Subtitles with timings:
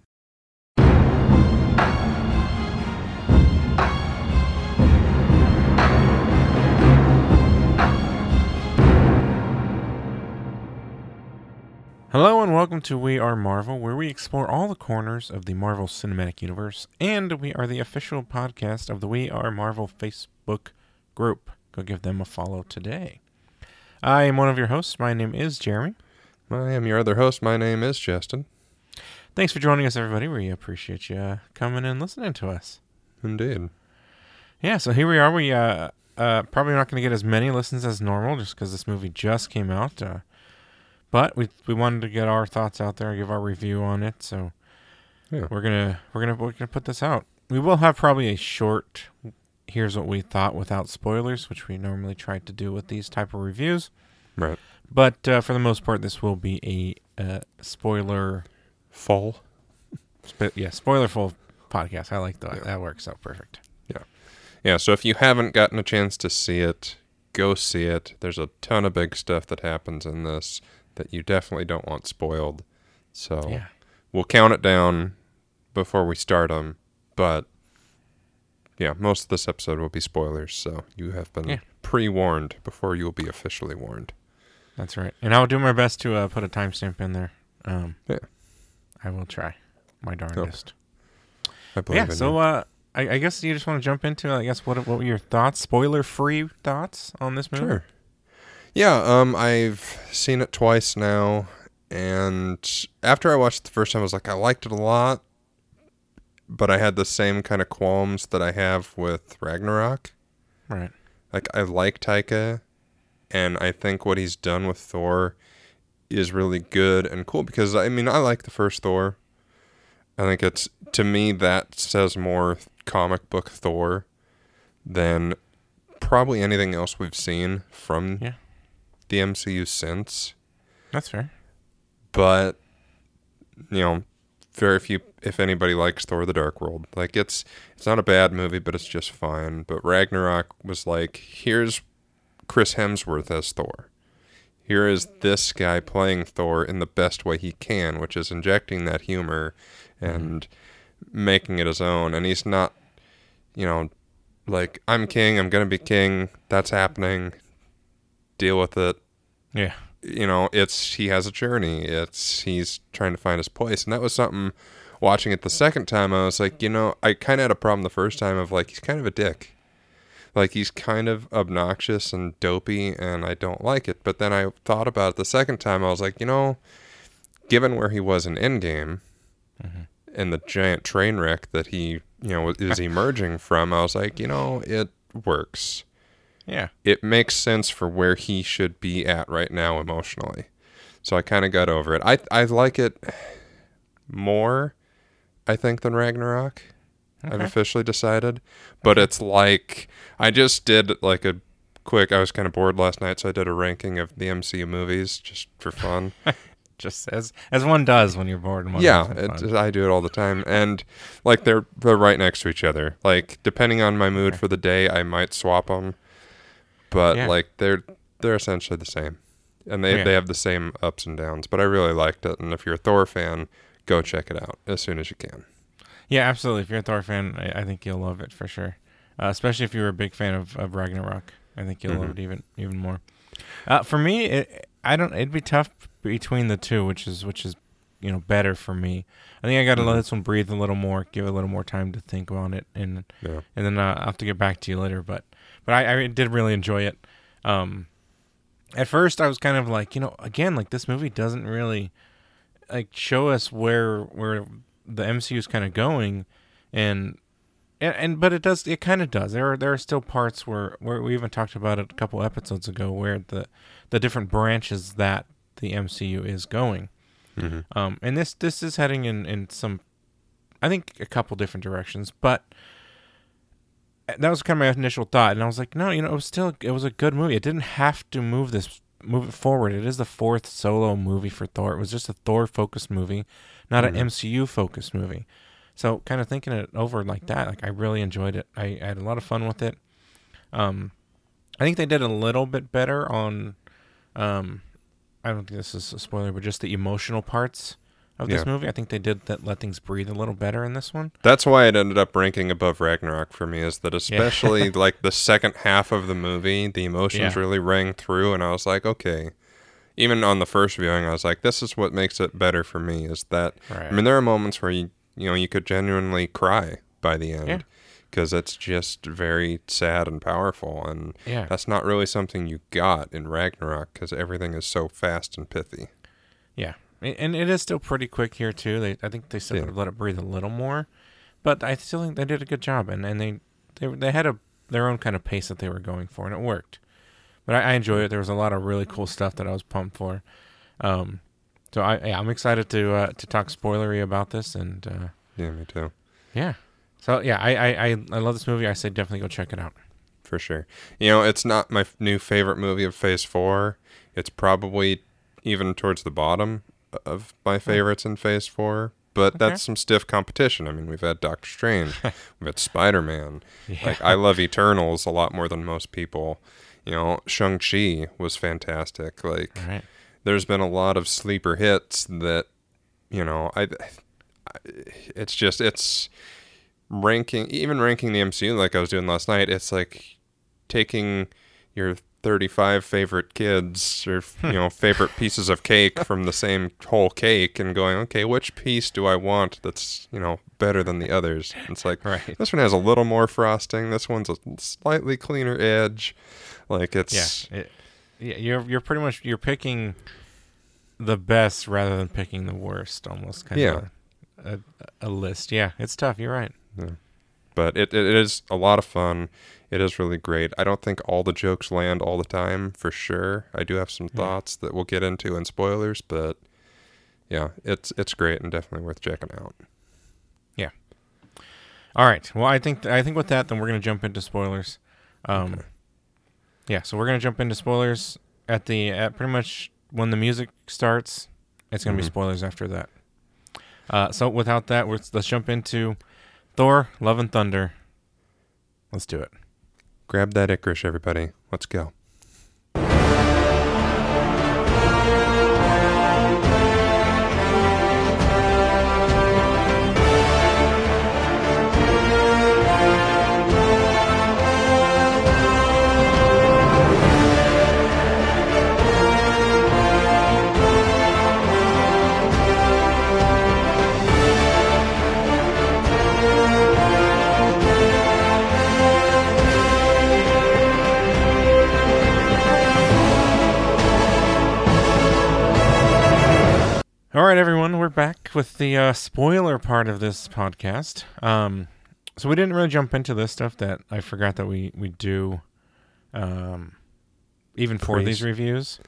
[12.11, 15.55] Hello and welcome to We Are Marvel, where we explore all the corners of the
[15.55, 20.73] Marvel Cinematic Universe, and we are the official podcast of the We Are Marvel Facebook
[21.15, 21.51] group.
[21.79, 23.21] Go give them a follow today.
[24.03, 24.99] I am one of your hosts.
[24.99, 25.95] My name is Jeremy.
[26.51, 27.41] I am your other host.
[27.41, 28.47] My name is Justin.
[29.37, 30.27] Thanks for joining us, everybody.
[30.27, 32.81] We appreciate you coming and listening to us.
[33.23, 33.69] Indeed.
[34.61, 35.31] Yeah, so here we are.
[35.31, 38.73] We uh, uh, probably not going to get as many listens as normal, just because
[38.73, 40.03] this movie just came out.
[40.03, 40.19] Uh,
[41.13, 44.21] but we we wanted to get our thoughts out there, give our review on it.
[44.25, 44.51] So
[45.31, 45.47] Yeah.
[45.49, 47.25] we're gonna we're gonna we're gonna put this out.
[47.49, 49.05] We will have probably a short.
[49.69, 53.35] Here's what we thought without spoilers, which we normally try to do with these type
[53.35, 53.91] of reviews.
[54.37, 54.59] Right.
[54.91, 56.61] But uh, for the most part, this will be
[57.19, 58.45] a uh, spoiler.
[58.91, 59.37] full.
[60.25, 61.35] Sp- yeah, spoiler full
[61.71, 62.13] podcast.
[62.13, 62.57] I like that.
[62.57, 62.65] Yeah.
[62.65, 63.61] That works out perfect.
[63.89, 64.03] Yeah.
[64.65, 66.97] Yeah, so if you haven't gotten a chance to see it,
[67.33, 68.15] go see it.
[68.21, 70.61] There's a ton of big stuff that happens in this
[70.97, 72.63] that you definitely don't want spoiled.
[73.13, 73.67] So Yeah.
[74.13, 75.15] we'll count it down
[75.75, 76.77] before we start them,
[77.15, 77.45] but
[78.79, 81.59] yeah, most of this episode will be spoilers, so you have been Yeah.
[81.83, 84.13] pre-warned before you will be officially warned.
[84.77, 85.13] That's right.
[85.21, 87.33] And I'll do my best to uh, put a timestamp in there.
[87.65, 88.19] Um, Yeah.
[89.03, 89.57] I will try
[90.03, 90.73] my darndest.
[91.77, 92.15] I believe yeah.
[92.15, 94.31] So uh, I, I guess you just want to jump into.
[94.31, 95.61] I guess what what were your thoughts?
[95.61, 97.65] Spoiler free thoughts on this movie?
[97.65, 97.85] Sure.
[98.75, 101.47] Yeah, um, I've seen it twice now,
[101.91, 102.59] and
[103.03, 105.23] after I watched it the first time, I was like, I liked it a lot,
[106.49, 110.13] but I had the same kind of qualms that I have with Ragnarok.
[110.69, 110.91] Right.
[111.33, 112.61] Like, I like Taika,
[113.31, 115.37] and I think what he's done with Thor
[116.09, 119.17] is really good and cool because, I mean, I like the first Thor.
[120.17, 124.07] I think it's, to me, that says more comic book Thor
[124.87, 125.35] than
[126.01, 128.33] probably anything else we've seen from Yeah.
[129.09, 130.33] the MCU since.
[130.93, 131.31] That's fair.
[132.13, 132.59] But,
[133.71, 134.03] you know,
[134.59, 136.87] very few, if anybody likes Thor the Dark World.
[136.95, 137.45] Like, it's,
[137.77, 139.63] it's not a bad movie, but it's just fine.
[139.63, 141.81] But Ragnarok was like, here's
[142.47, 143.89] Chris Hemsworth as Thor.
[144.63, 148.85] Here is this guy playing Thor in the best way he can, which is injecting
[148.85, 149.55] that humor
[150.01, 150.47] and
[151.11, 152.13] making it his own.
[152.13, 152.75] And he's not,
[153.55, 153.89] you know,
[154.47, 157.33] like, I'm king, I'm to be king, that's happening,
[158.37, 158.97] deal with it.
[159.55, 159.75] Yeah.
[160.03, 163.85] You know, it's, he has a journey, it's, he's trying to find his place.
[163.85, 164.53] And that was something,
[165.01, 167.57] watching it the second time, I was like, you know, I kind of had a
[167.57, 169.57] problem the first time of like, he's kind of a dick.
[170.35, 174.05] Like, he's kind of obnoxious and dopey, and I don't like it.
[174.05, 176.59] But then I thought about it the second time, I was like, you know,
[177.49, 179.01] given where he was in Endgame,
[179.61, 179.83] mm-hmm.
[180.15, 184.21] and the giant train wreck that he, you know, is emerging from, I was like,
[184.21, 184.91] you know, it
[185.25, 185.83] works.
[186.49, 186.69] Yeah.
[186.83, 190.47] It makes sense for where he should be at right now emotionally.
[191.03, 192.03] So I kind of got over it.
[192.05, 192.97] I I like it
[194.11, 194.75] more,
[195.47, 196.63] I think, than Ragnarok.
[197.25, 198.41] I've officially decided,
[198.85, 199.89] but it's like
[200.21, 201.37] I just did like a
[201.85, 202.13] quick.
[202.13, 204.69] I was kind of bored last night, so I did a ranking of the MCU
[204.69, 206.13] movies just for fun.
[206.79, 208.65] Just as as one does when you're bored.
[208.67, 209.53] And one yeah, it.
[209.53, 210.85] I do it all the time, and
[211.25, 212.97] like they're they're right next to each other.
[213.03, 214.39] Like depending on my mood Okay.
[214.39, 215.97] for the day, I might swap them,
[216.91, 217.27] but Yeah.
[217.27, 217.85] like they're
[218.21, 219.19] they're essentially the same,
[219.69, 220.05] and they Yeah.
[220.05, 221.47] they have the same ups and downs.
[221.47, 223.49] But I really liked it, and if you're a Thor fan,
[223.87, 225.45] go check it out as soon as you can.
[226.09, 226.63] Yeah, absolutely.
[226.63, 228.77] If you're a Thor fan, I, I think you'll love it for sure.
[229.21, 232.13] Uh, especially if you're a big fan of, of Ragnarok, I think you'll love Mhm.
[232.13, 233.01] it even even more.
[233.67, 235.13] Uh, for me, it, I don't.
[235.15, 235.71] It'd be tough
[236.03, 237.55] between the two, which is which is
[238.01, 239.05] you know better for me.
[239.43, 239.99] I think I got to let Mhm.
[239.99, 242.55] this one breathe a little more, give it a little more time to think on
[242.55, 243.41] it, and Yeah.
[243.57, 245.03] and then uh, I'll have to get back to you later.
[245.03, 245.25] But
[245.69, 246.97] but I, I did really enjoy it.
[247.45, 247.89] Um,
[248.75, 251.93] at first I was kind of like, you know, again, like this movie doesn't really
[252.73, 254.47] like show us where where
[254.87, 256.25] the MCU is kind of going,
[256.73, 257.19] and
[257.83, 259.33] and, and but it does it kind of does.
[259.33, 262.23] There are there are still parts where where we even talked about it a couple
[262.23, 263.45] episodes ago where the
[263.91, 265.27] the different branches that
[265.57, 266.89] the MCU is going.
[267.39, 269.81] hmm Um, and this this is heading in in some,
[270.63, 272.43] I think a couple different directions, but
[274.19, 276.15] that was kind of my initial thought, and I was like, no, you know, it
[276.15, 277.37] was still it was a good movie.
[277.37, 279.73] It didn't have to move this move it forward.
[279.73, 281.75] It is the fourth solo movie for Thor.
[281.75, 283.25] It was just a Thor focused movie,
[283.71, 283.89] not Mhm.
[283.89, 285.27] an MCU focused movie.
[285.77, 288.47] So kind of thinking it over like that, like I really enjoyed it.
[288.57, 289.77] I, I had a lot of fun with it.
[290.53, 290.91] Um,
[291.61, 293.55] I think they did a little bit better on,
[294.17, 294.63] um,
[295.23, 297.77] I don't think this is a spoiler, but just the emotional parts
[298.19, 298.53] of this Yeah.
[298.53, 298.69] movie.
[298.69, 301.13] I think they did that let things breathe a little better in this one.
[301.23, 303.61] That's why it ended up ranking above Ragnarok for me.
[303.61, 307.41] Is that especially like the second half of the movie, the emotions Yeah.
[307.41, 309.31] really rang through, and I was like, okay.
[309.97, 312.79] Even on the first viewing, I was like, this is what makes it better for
[312.79, 313.05] me.
[313.07, 313.87] Is that Right.
[313.87, 317.29] I mean, there are moments where you you know you could genuinely cry by the
[317.29, 317.43] Yeah.
[317.45, 317.65] end
[318.11, 321.47] because it's just very sad and powerful, and yeah.
[321.47, 325.89] that's not really something you got in Ragnarok because everything is so fast and pithy.
[326.57, 328.81] Yeah, and it is still pretty quick here too.
[328.81, 329.63] They, I think they still Yeah.
[329.63, 330.87] could have let it breathe a little more,
[331.43, 333.41] but I still think they did a good job, and, and they,
[333.77, 336.35] they they had a their own kind of pace that they were going for, and
[336.35, 336.79] it worked.
[337.47, 338.09] But I, I enjoy it.
[338.09, 340.23] There was a lot of really cool stuff that I was pumped for.
[340.81, 341.21] Um,
[341.73, 345.51] so I yeah, I'm excited to uh, to talk spoilery about this, and uh, Yeah,
[345.53, 345.93] me too,
[346.35, 346.55] yeah.
[347.01, 348.67] So yeah, I, I I I love this movie.
[348.67, 349.73] I say definitely go check it out.
[350.25, 350.67] for sure.
[350.99, 353.79] You know, it's not my f- new favorite movie of Phase Four.
[354.15, 355.03] It's probably
[355.45, 356.63] even towards the bottom
[357.05, 358.93] of my favorites in Phase Four.
[359.15, 359.39] But Okay.
[359.49, 360.69] that's some stiff competition.
[360.69, 363.79] I mean, we've had Doctor Strange, we've had Spider Man, Yeah.
[363.87, 366.39] Like I love Eternals a lot more than most people.
[366.87, 369.25] You know, Shang Chi was fantastic.
[369.25, 369.83] Like right.
[370.25, 372.47] there's been a lot of sleeper hits that,
[373.11, 373.69] you know, I, I
[375.17, 376.09] it's just it's
[376.91, 379.49] ranking even ranking the MCU like I was doing last night.
[379.51, 380.17] It's like
[380.69, 381.27] taking
[381.75, 381.97] your
[382.29, 387.59] 35 favorite kids or you know favorite pieces of cake from the same whole cake
[387.59, 391.55] and going okay which piece do i want that's you know better than the others
[391.71, 392.21] it's like Right.
[392.37, 396.15] this one has a little more frosting this one's a slightly cleaner edge
[396.69, 397.61] like it's Yeah.
[397.61, 397.73] It,
[398.21, 398.37] yeah.
[398.37, 399.95] You're you're pretty much you're picking
[401.01, 403.07] the best rather than picking the worst.
[403.07, 403.75] Almost kind Yeah.
[403.75, 403.89] of
[404.45, 404.55] a,
[405.03, 405.51] a, a list.
[405.53, 405.71] Yeah.
[405.79, 406.19] It's tough.
[406.19, 406.53] You're right.
[407.59, 409.29] But it, it is a lot of fun
[409.71, 412.91] it is really great i don't think all the jokes land all the time for
[412.91, 416.37] sure i do have some thoughts that we'll get into in spoilers but
[417.29, 419.55] yeah it's it's great and definitely worth checking out
[420.57, 420.71] Yeah.
[421.97, 422.31] All right.
[422.35, 424.79] Well, I think I think with that, then we're gonna jump into spoilers.
[425.25, 425.63] Um, Okay.
[426.69, 426.83] yeah.
[426.83, 428.19] So we're gonna jump into spoilers
[428.49, 431.29] at the at pretty much when the music starts.
[431.73, 432.01] It's gonna Mhm.
[432.03, 432.89] be spoilers after that.
[433.91, 435.97] Uh, so without that, let's jump into
[436.59, 437.75] Thor: Love and Thunder.
[438.91, 439.31] Let's do it.
[440.09, 441.93] grab that Icarish, everybody let's go
[477.19, 481.03] All right, everyone, we're back with the uh, spoiler part of this podcast.
[481.21, 481.67] Um,
[482.17, 485.41] so we didn't really jump into this stuff that I forgot that we we do,
[486.15, 486.77] um,
[487.57, 488.79] even for these reviews.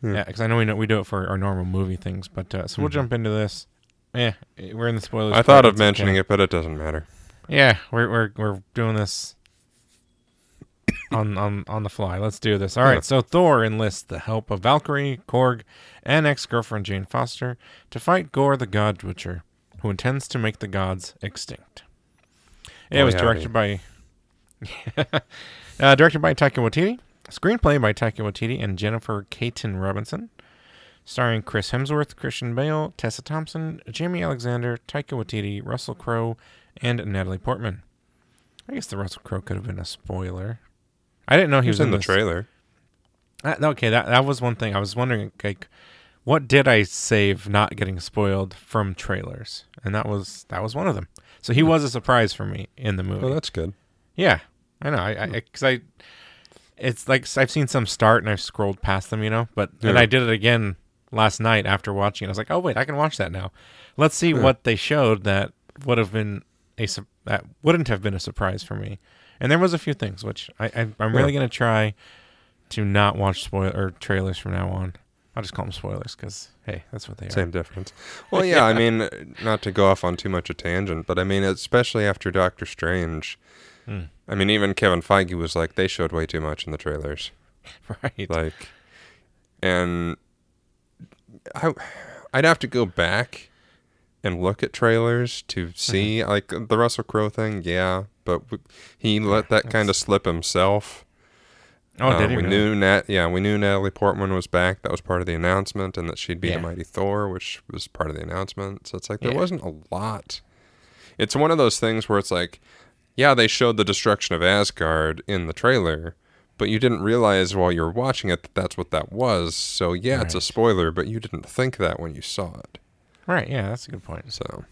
[0.00, 0.12] Yeah.
[0.12, 2.54] Yeah, because I know we know we do it for our normal movie things, but
[2.54, 2.92] uh, so we'll Mhm.
[2.92, 3.66] jump into this.
[4.14, 4.34] Yeah,
[4.72, 5.32] we're in the spoilers.
[5.32, 6.20] i part, thought of mentioning okay.
[6.20, 7.04] it but it doesn't matter
[7.48, 9.34] Yeah, we're we're we're doing this
[11.16, 12.18] on on on the fly.
[12.18, 12.76] Let's do this.
[12.76, 12.94] All right.
[12.94, 13.00] Yeah.
[13.00, 15.62] So Thor enlists the help of Valkyrie, Korg,
[16.02, 17.56] and ex-girlfriend Jane Foster
[17.90, 19.42] to fight Gore the God Butcher,
[19.82, 21.82] who intends to make the gods extinct.
[22.90, 23.24] It was howdy.
[23.24, 23.80] directed by
[25.80, 26.98] uh, directed by Taika Waititi,
[27.28, 30.30] screenplay by Taika Waititi and Jennifer Kaytin Robinson,
[31.04, 36.36] starring Chris Hemsworth, Christian Bale, Tessa Thompson, Jaimie Alexander, Taika Waititi, Russell Crowe,
[36.82, 37.82] and Natalie Portman.
[38.68, 40.60] I guess the Russell Crowe could have been a spoiler.
[41.30, 42.06] I didn't know he was, was in the this.
[42.06, 42.48] trailer
[43.44, 45.32] Uh, okay, that that was one thing I was wondering.
[45.42, 45.68] Like,
[46.24, 50.86] what did I save not getting spoiled from trailers, and that was that was one
[50.88, 51.08] of them.
[51.40, 53.24] So he was a surprise for me in the movie.
[53.26, 53.72] Oh, that's good.
[54.16, 54.40] Yeah,
[54.82, 54.98] I know.
[54.98, 55.80] I because I,
[56.76, 59.48] it's like I've seen some start and I've scrolled past them, you know.
[59.54, 59.98] But Yeah.
[59.98, 60.76] I did it again
[61.12, 62.28] last night after watching it.
[62.28, 63.52] I was like, oh wait, I can watch that now.
[63.96, 64.42] Let's see Yeah.
[64.42, 65.52] what they showed that
[65.86, 66.42] would have been
[66.78, 66.86] a
[67.24, 68.98] that wouldn't have been a surprise for me.
[69.40, 71.94] And there was a few things which I, I I'm really gonna try
[72.70, 74.94] to not watch spoil or trailers from now on.
[75.34, 77.30] I'll just call them spoilers because hey, that's what they are.
[77.30, 77.92] Same difference.
[78.30, 79.08] Well, yeah, I mean,
[79.42, 82.66] not to go off on too much a tangent, but I mean, especially after Doctor
[82.66, 83.38] Strange,
[83.90, 84.02] Hmm.
[84.28, 87.32] I mean, even Kevin Feige was like, they showed way too much in the trailers.
[88.02, 88.30] right.
[88.30, 88.68] Like,
[89.62, 90.16] and
[91.56, 91.72] I,
[92.32, 93.49] I'd have to go back
[94.22, 98.62] and look at trailers to see, like, the Russell Crowe thing, yeah, but w-
[98.98, 101.04] he let that kind of slip himself.
[101.98, 102.36] oh, Uh, did he?
[102.36, 102.56] we really?
[102.56, 103.04] knew Nat.
[103.08, 104.82] Yeah, we knew Natalie Portman was back.
[104.82, 106.56] That was part of the announcement, and that she'd be Yeah.
[106.56, 108.86] the mighty Thor, which was part of the announcement.
[108.86, 109.38] So it's like there Yeah.
[109.38, 110.40] wasn't a lot.
[111.18, 112.60] It's one of those things where it's like,
[113.16, 116.14] yeah, they showed the destruction of Asgard in the trailer,
[116.56, 119.54] but you didn't realize while you were watching it that that's what that was.
[119.56, 122.78] So yeah, it's a spoiler, but you didn't think that when you saw it.
[123.30, 123.48] Right.
[123.48, 124.32] Yeah, that's a good point.
[124.32, 124.64] So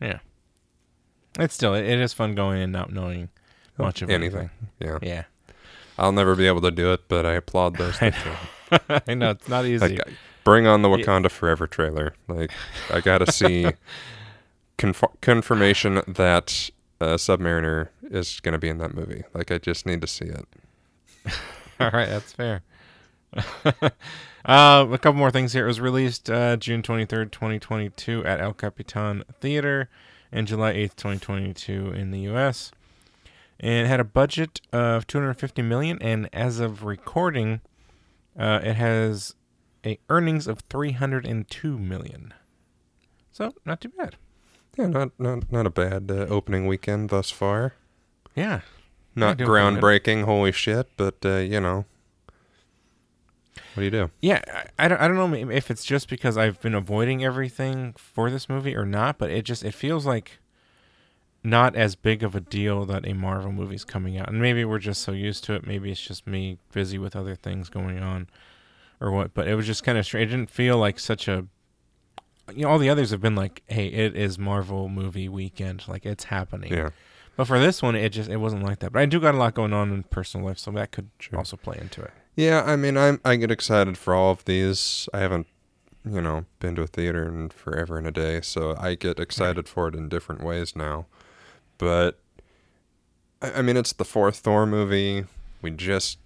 [0.00, 0.20] Yeah.
[1.40, 3.30] It's still it, it is fun going and not knowing
[3.78, 4.88] much of anything, yeah.
[4.90, 5.08] anything.
[5.08, 5.24] Yeah.
[5.98, 7.96] I'll never be able to do it, but I applaud those.
[8.00, 8.78] I do.
[9.08, 9.96] I know it's not easy.
[9.96, 10.08] Like,
[10.44, 11.04] bring on the Yeah.
[11.04, 12.14] Wakanda Forever trailer.
[12.28, 12.52] Like,
[12.92, 13.66] I gotta see
[14.78, 16.70] conf- confirmation that
[17.00, 19.24] uh, Submariner is gonna be in that movie.
[19.34, 20.46] Like, I just need to see it.
[21.80, 22.62] All right, that's fair.
[24.44, 25.64] Uh, a couple more things here.
[25.64, 29.88] It was released uh, June 23rd, 2022 at El Capitan Theater
[30.32, 32.72] and July 8th, 2022 in the US.
[33.58, 37.60] And it had a budget of 250 million and as of recording
[38.38, 39.34] uh, it has
[39.84, 42.34] a earnings of 302 million.
[43.32, 44.16] So, not too bad.
[44.76, 47.74] Yeah, not not not a bad uh, opening weekend thus far.
[48.34, 48.60] Yeah.
[49.14, 49.82] Not doing pretty good.
[49.82, 51.84] groundbreaking, holy shit, but uh, you know,
[53.74, 54.10] what do you do?
[54.20, 54.40] Yeah,
[54.78, 58.30] I, I don't I don't know if it's just because I've been avoiding everything for
[58.30, 60.38] this movie or not, but it just it feels like
[61.42, 64.28] not as big of a deal that a Marvel movie's coming out.
[64.28, 65.66] And maybe we're just so used to it.
[65.66, 68.28] Maybe it's just me busy with other things going on
[69.00, 70.30] or what, but it was just kind of strange.
[70.30, 71.46] It didn't feel like such a
[72.54, 75.84] you know all the others have been like, "Hey, it is Marvel movie weekend.
[75.86, 76.90] Like it's happening." Yeah,
[77.36, 78.92] But for this one, it just it wasn't like that.
[78.92, 81.38] But I do got a lot going on in personal life, so that could Sure.
[81.38, 82.10] also play into it.
[82.36, 82.62] Yeah.
[82.64, 85.08] I mean, I'm I get excited for all of these.
[85.12, 85.46] I haven't,
[86.04, 89.68] you know, been to a theater in forever and a day, so I get excited
[89.68, 91.06] for it in different ways now.
[91.78, 92.18] But
[93.42, 95.24] I, I mean, it's the fourth Thor movie.
[95.62, 96.18] We just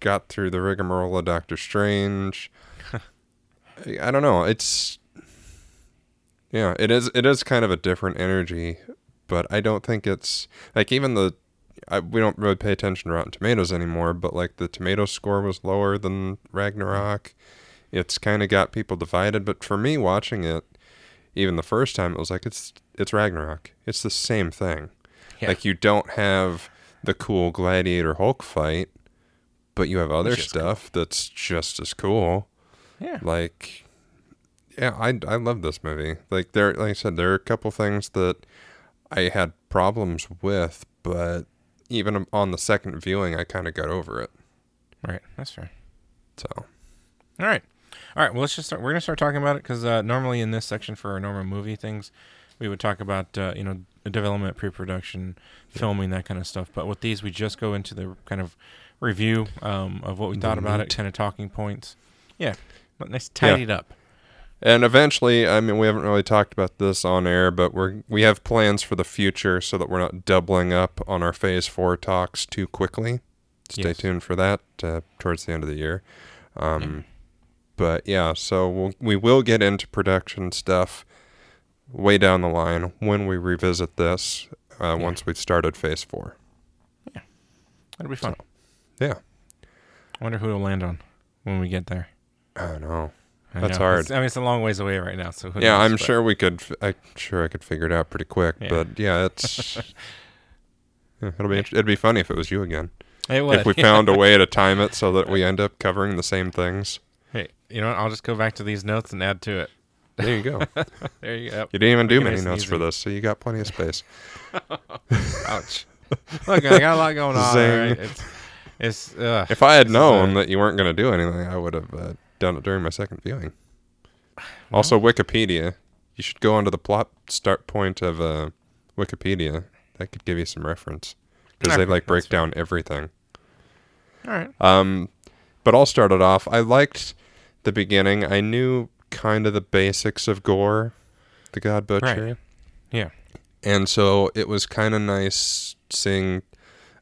[0.00, 2.50] got through the rigmarole of Doctor Strange.
[2.92, 4.44] I, I don't know.
[4.44, 4.98] It's
[6.52, 7.10] yeah, it is.
[7.14, 8.76] It is kind of a different energy,
[9.26, 11.34] but I don't think it's like even the.
[11.88, 15.42] I, we don't really pay attention to Rotten Tomatoes anymore, but like the tomato score
[15.42, 17.34] was lower than Ragnarok.
[17.90, 20.64] It's kind of got people divided, but for me watching it,
[21.34, 23.72] even the first time, it was like it's it's Ragnarok.
[23.86, 24.90] It's the same thing.
[25.40, 25.48] Yeah.
[25.48, 26.70] Like you don't have
[27.02, 28.88] the cool Gladiator Hulk fight,
[29.74, 32.48] but you have other stuff that's just as cool.
[33.00, 33.18] Yeah.
[33.22, 33.84] Like,
[34.78, 36.16] yeah, I I love this movie.
[36.30, 38.46] Like there, like I said, there are a couple things that
[39.10, 41.46] I had problems with, but
[41.92, 44.30] even on the second viewing, I kind of got over it.
[45.06, 45.20] Right.
[45.36, 45.70] That's fair.
[46.36, 46.66] So All
[47.46, 47.62] right.
[48.16, 48.32] All right.
[48.32, 48.82] Well, let's just start.
[48.82, 51.44] We're gonna start talking about it because uh, normally in this section for our normal
[51.44, 52.10] movie things,
[52.58, 53.80] we would talk about uh, you know
[54.10, 55.36] development, pre-production,
[55.68, 56.70] filming, that kind of stuff.
[56.74, 58.56] But with these, we just go into the kind of
[59.00, 60.96] review um, of what we The thought about it, meat.
[60.96, 61.96] kind of talking points.
[62.38, 62.54] Yeah.
[62.98, 63.92] But nice, tidied up.
[64.64, 68.22] And eventually, I mean, we haven't really talked about this on air, but we're we
[68.22, 71.96] have plans for the future so that we're not doubling up on our Phase Four
[71.96, 73.20] talks too quickly.
[73.68, 73.96] Stay Yes.
[73.98, 76.02] tuned for that uh, towards the end of the year.
[76.56, 77.04] Um,
[77.76, 81.04] But yeah, so we'll, we will get into production stuff
[81.90, 84.48] way down the line when we revisit this.
[84.80, 85.02] Uh, Yeah.
[85.02, 86.36] Once we've started Phase Four.
[87.14, 87.22] Yeah,
[87.98, 88.36] That'll be fun.
[89.00, 89.14] Yeah,
[90.20, 91.00] I wonder who it'll land on
[91.42, 92.08] when we get there.
[92.54, 93.10] I don't know.
[93.54, 93.84] I That's know.
[93.84, 94.00] hard.
[94.00, 95.30] It's- I mean, it's a long ways away right now.
[95.30, 96.62] So yeah, knows, I'm but- sure we could.
[96.80, 98.56] I'm sure I could figure it out pretty quick.
[98.60, 98.68] Yeah.
[98.68, 99.76] But yeah, it's.
[101.22, 102.90] yeah, it'll be it'd be funny if it was you again.
[103.28, 103.60] It would.
[103.60, 106.22] if we found a way to time it so that we end up covering the
[106.22, 106.98] same things.
[107.32, 107.96] Hey, you know what?
[107.96, 109.70] I'll just go back to these notes and add to it.
[110.16, 110.60] There you go.
[111.20, 111.68] There you go.
[111.72, 114.02] You didn't even do many notes for this, so you got plenty of space.
[115.46, 115.86] Ouch.
[116.46, 117.56] Look, I got a lot going on.
[117.56, 117.98] Right?
[117.98, 118.24] It's,
[118.80, 121.56] it's uh, If I had known a- that you weren't going to do anything, I
[121.56, 123.52] would have uh, done it during my second viewing.
[124.72, 125.74] Also, Wikipedia.
[126.16, 128.50] You should go onto the plot start point of uh,
[128.98, 129.64] Wikipedia.
[129.98, 131.14] That could give you some reference
[131.58, 133.08] because they like break down everything.
[134.26, 134.50] All right.
[134.60, 135.08] Um,
[135.64, 136.46] but I'll start it off.
[136.50, 137.14] I liked
[137.62, 138.24] the beginning.
[138.24, 140.92] I knew kind of the basics of Gore,
[141.52, 142.26] the God Butcher.
[142.26, 142.36] Right.
[142.90, 143.10] Yeah.
[143.62, 146.42] And so it was kind of nice seeing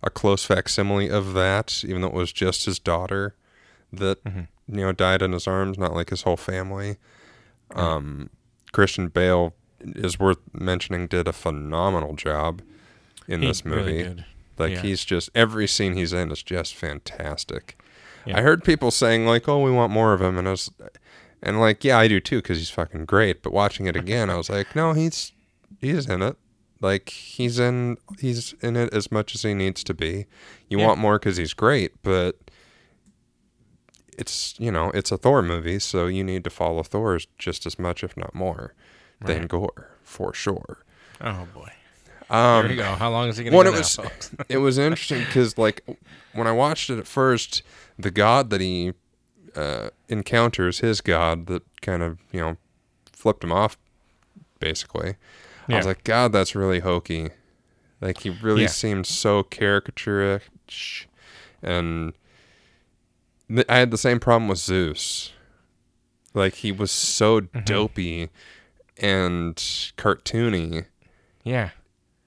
[0.03, 3.35] a close facsimile of that, even though it was just his daughter
[3.93, 4.47] that Mhm.
[4.71, 6.97] You know died in his arms, not like his whole family.
[7.75, 8.31] Um,
[8.73, 11.07] Christian Bale is worth mentioning.
[11.07, 12.63] Did a phenomenal job
[13.29, 14.03] in He this movie.
[14.03, 14.25] Really.
[14.59, 14.83] Like Yeah.
[14.83, 17.81] he's just every scene he's in is just fantastic.
[18.27, 18.39] Yeah.
[18.39, 20.71] I heard people saying like, "Oh, we want more of him," and I was,
[21.43, 23.43] and like, yeah, I do too because he's fucking great.
[23.43, 25.33] But watching it again, I was like, no, he's
[25.81, 26.37] he's in it.
[26.83, 30.27] Like he's in he's in it as much as he needs to be.
[30.69, 30.87] You Yeah.
[30.89, 32.37] want more because he's great, but
[34.21, 37.79] it's you know it's a Thor movie, so you need to follow Thor's just as
[37.79, 38.75] much, if not more,
[39.21, 40.85] than Gore for sure.
[41.21, 41.71] Oh boy.
[42.29, 42.95] Um, there you go.
[42.95, 44.31] How long is he gonna well, go it now, was- folks?
[44.49, 45.83] it was interesting because like
[46.33, 47.63] when I watched it at first,
[47.99, 48.93] the god that he
[49.57, 52.57] uh, encounters, his god that kind of you know
[53.13, 53.77] flipped him off,
[54.61, 55.17] basically.
[55.69, 57.31] I was like, God, that's really hokey.
[58.01, 58.69] Like he really Yeah.
[58.69, 61.05] seemed so caricaturish,
[61.63, 62.13] and
[63.69, 65.33] I had the same problem with Zeus.
[66.35, 67.61] Like he was so Mm-hmm.
[67.65, 68.29] dopey
[68.99, 69.57] and
[69.97, 70.87] cartoony.
[71.45, 71.71] yeah.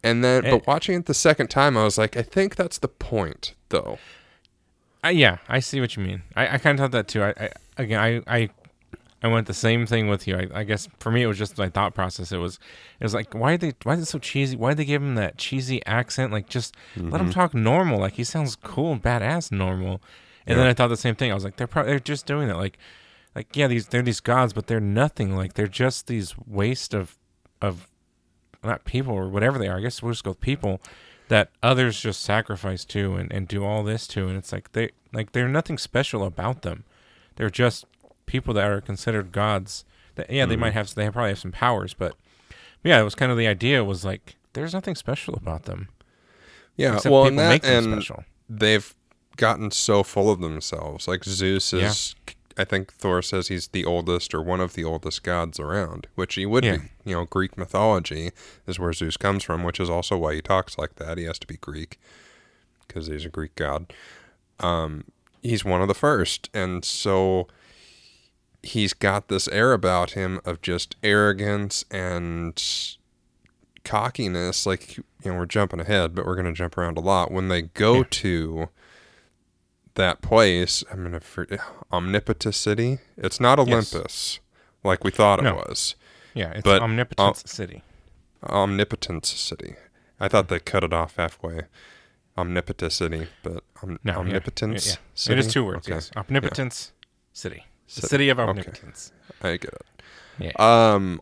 [0.05, 0.51] And then, Eh.
[0.51, 3.99] but watching it the second time, I was like, I think that's the point, though.
[5.01, 6.23] I, yeah, I see what you mean.
[6.35, 7.23] I, I kind of thought that too.
[7.23, 8.49] I, I again, I, I,
[9.21, 10.35] I went the same thing with you.
[10.35, 12.33] I, I guess for me, it was just my thought process.
[12.33, 12.59] It was,
[12.99, 14.57] it was like, why they, why is it so cheesy?
[14.57, 16.33] Why did they give him that cheesy accent?
[16.33, 17.15] Like, just let Mm-hmm.
[17.27, 17.99] him talk normal.
[18.01, 20.01] Like he sounds cool and badass normal.
[20.45, 21.31] And then I thought the same thing.
[21.31, 22.57] I was like, they're probably they're just doing that.
[22.57, 22.77] Like,
[23.35, 25.35] like yeah, these they're these gods, but they're nothing.
[25.35, 27.17] Like they're just these waste of,
[27.61, 27.87] of,
[28.63, 29.77] not people or whatever they are.
[29.77, 30.81] I guess we'll just go with people
[31.27, 34.91] that others just sacrifice to and, and do all this to and it's like they
[35.13, 36.83] like they're nothing special about them
[37.35, 37.85] they're just
[38.25, 40.61] people that are considered gods that yeah they mm-hmm.
[40.61, 42.15] might have they probably have some powers but
[42.83, 45.89] yeah it was kind of the idea was like there's nothing special about them
[46.75, 48.93] Yeah, well, and make that, them and special they've
[49.37, 51.07] gotten so full of themselves.
[51.07, 52.15] Like Zeus is,
[52.57, 56.35] I think Thor says he's the oldest or one of the oldest gods around, which
[56.35, 56.77] he would Yeah.
[56.77, 56.83] be.
[57.05, 58.31] You know, Greek mythology
[58.67, 61.17] is where Zeus comes from, which is also why he talks like that.
[61.17, 61.99] He has to be Greek
[62.87, 63.91] because he's a Greek god.
[64.59, 65.05] Um,
[65.41, 67.47] he's one of the first, and so
[68.61, 72.61] he's got this air about him of just arrogance and
[73.83, 74.65] cockiness.
[74.65, 77.31] Like you know, we're jumping ahead, but we're going to jump around a lot.
[77.31, 78.03] When they go Yeah.
[78.09, 78.69] to
[79.95, 81.59] that place, I'm going to
[81.91, 82.99] Omnipotent City.
[83.17, 83.67] It's not Yes.
[83.93, 84.39] Olympus
[84.83, 85.55] like we thought it No.
[85.55, 85.95] was.
[86.33, 87.83] yeah it's But, omnipotence city
[88.43, 89.75] Omnipotence City.
[90.19, 91.61] I thought they cut it off halfway.
[92.37, 94.97] Omnipotent City, but om- no Omnipotence yeah, yeah.
[95.13, 95.33] City.
[95.33, 95.95] it is two words Okay.
[95.95, 96.91] yes omnipotence
[97.31, 98.07] city the City.
[98.07, 98.49] city of Okay.
[98.49, 99.11] omnipotence
[99.43, 99.85] I get it.
[100.39, 100.51] yeah
[100.95, 101.21] Um,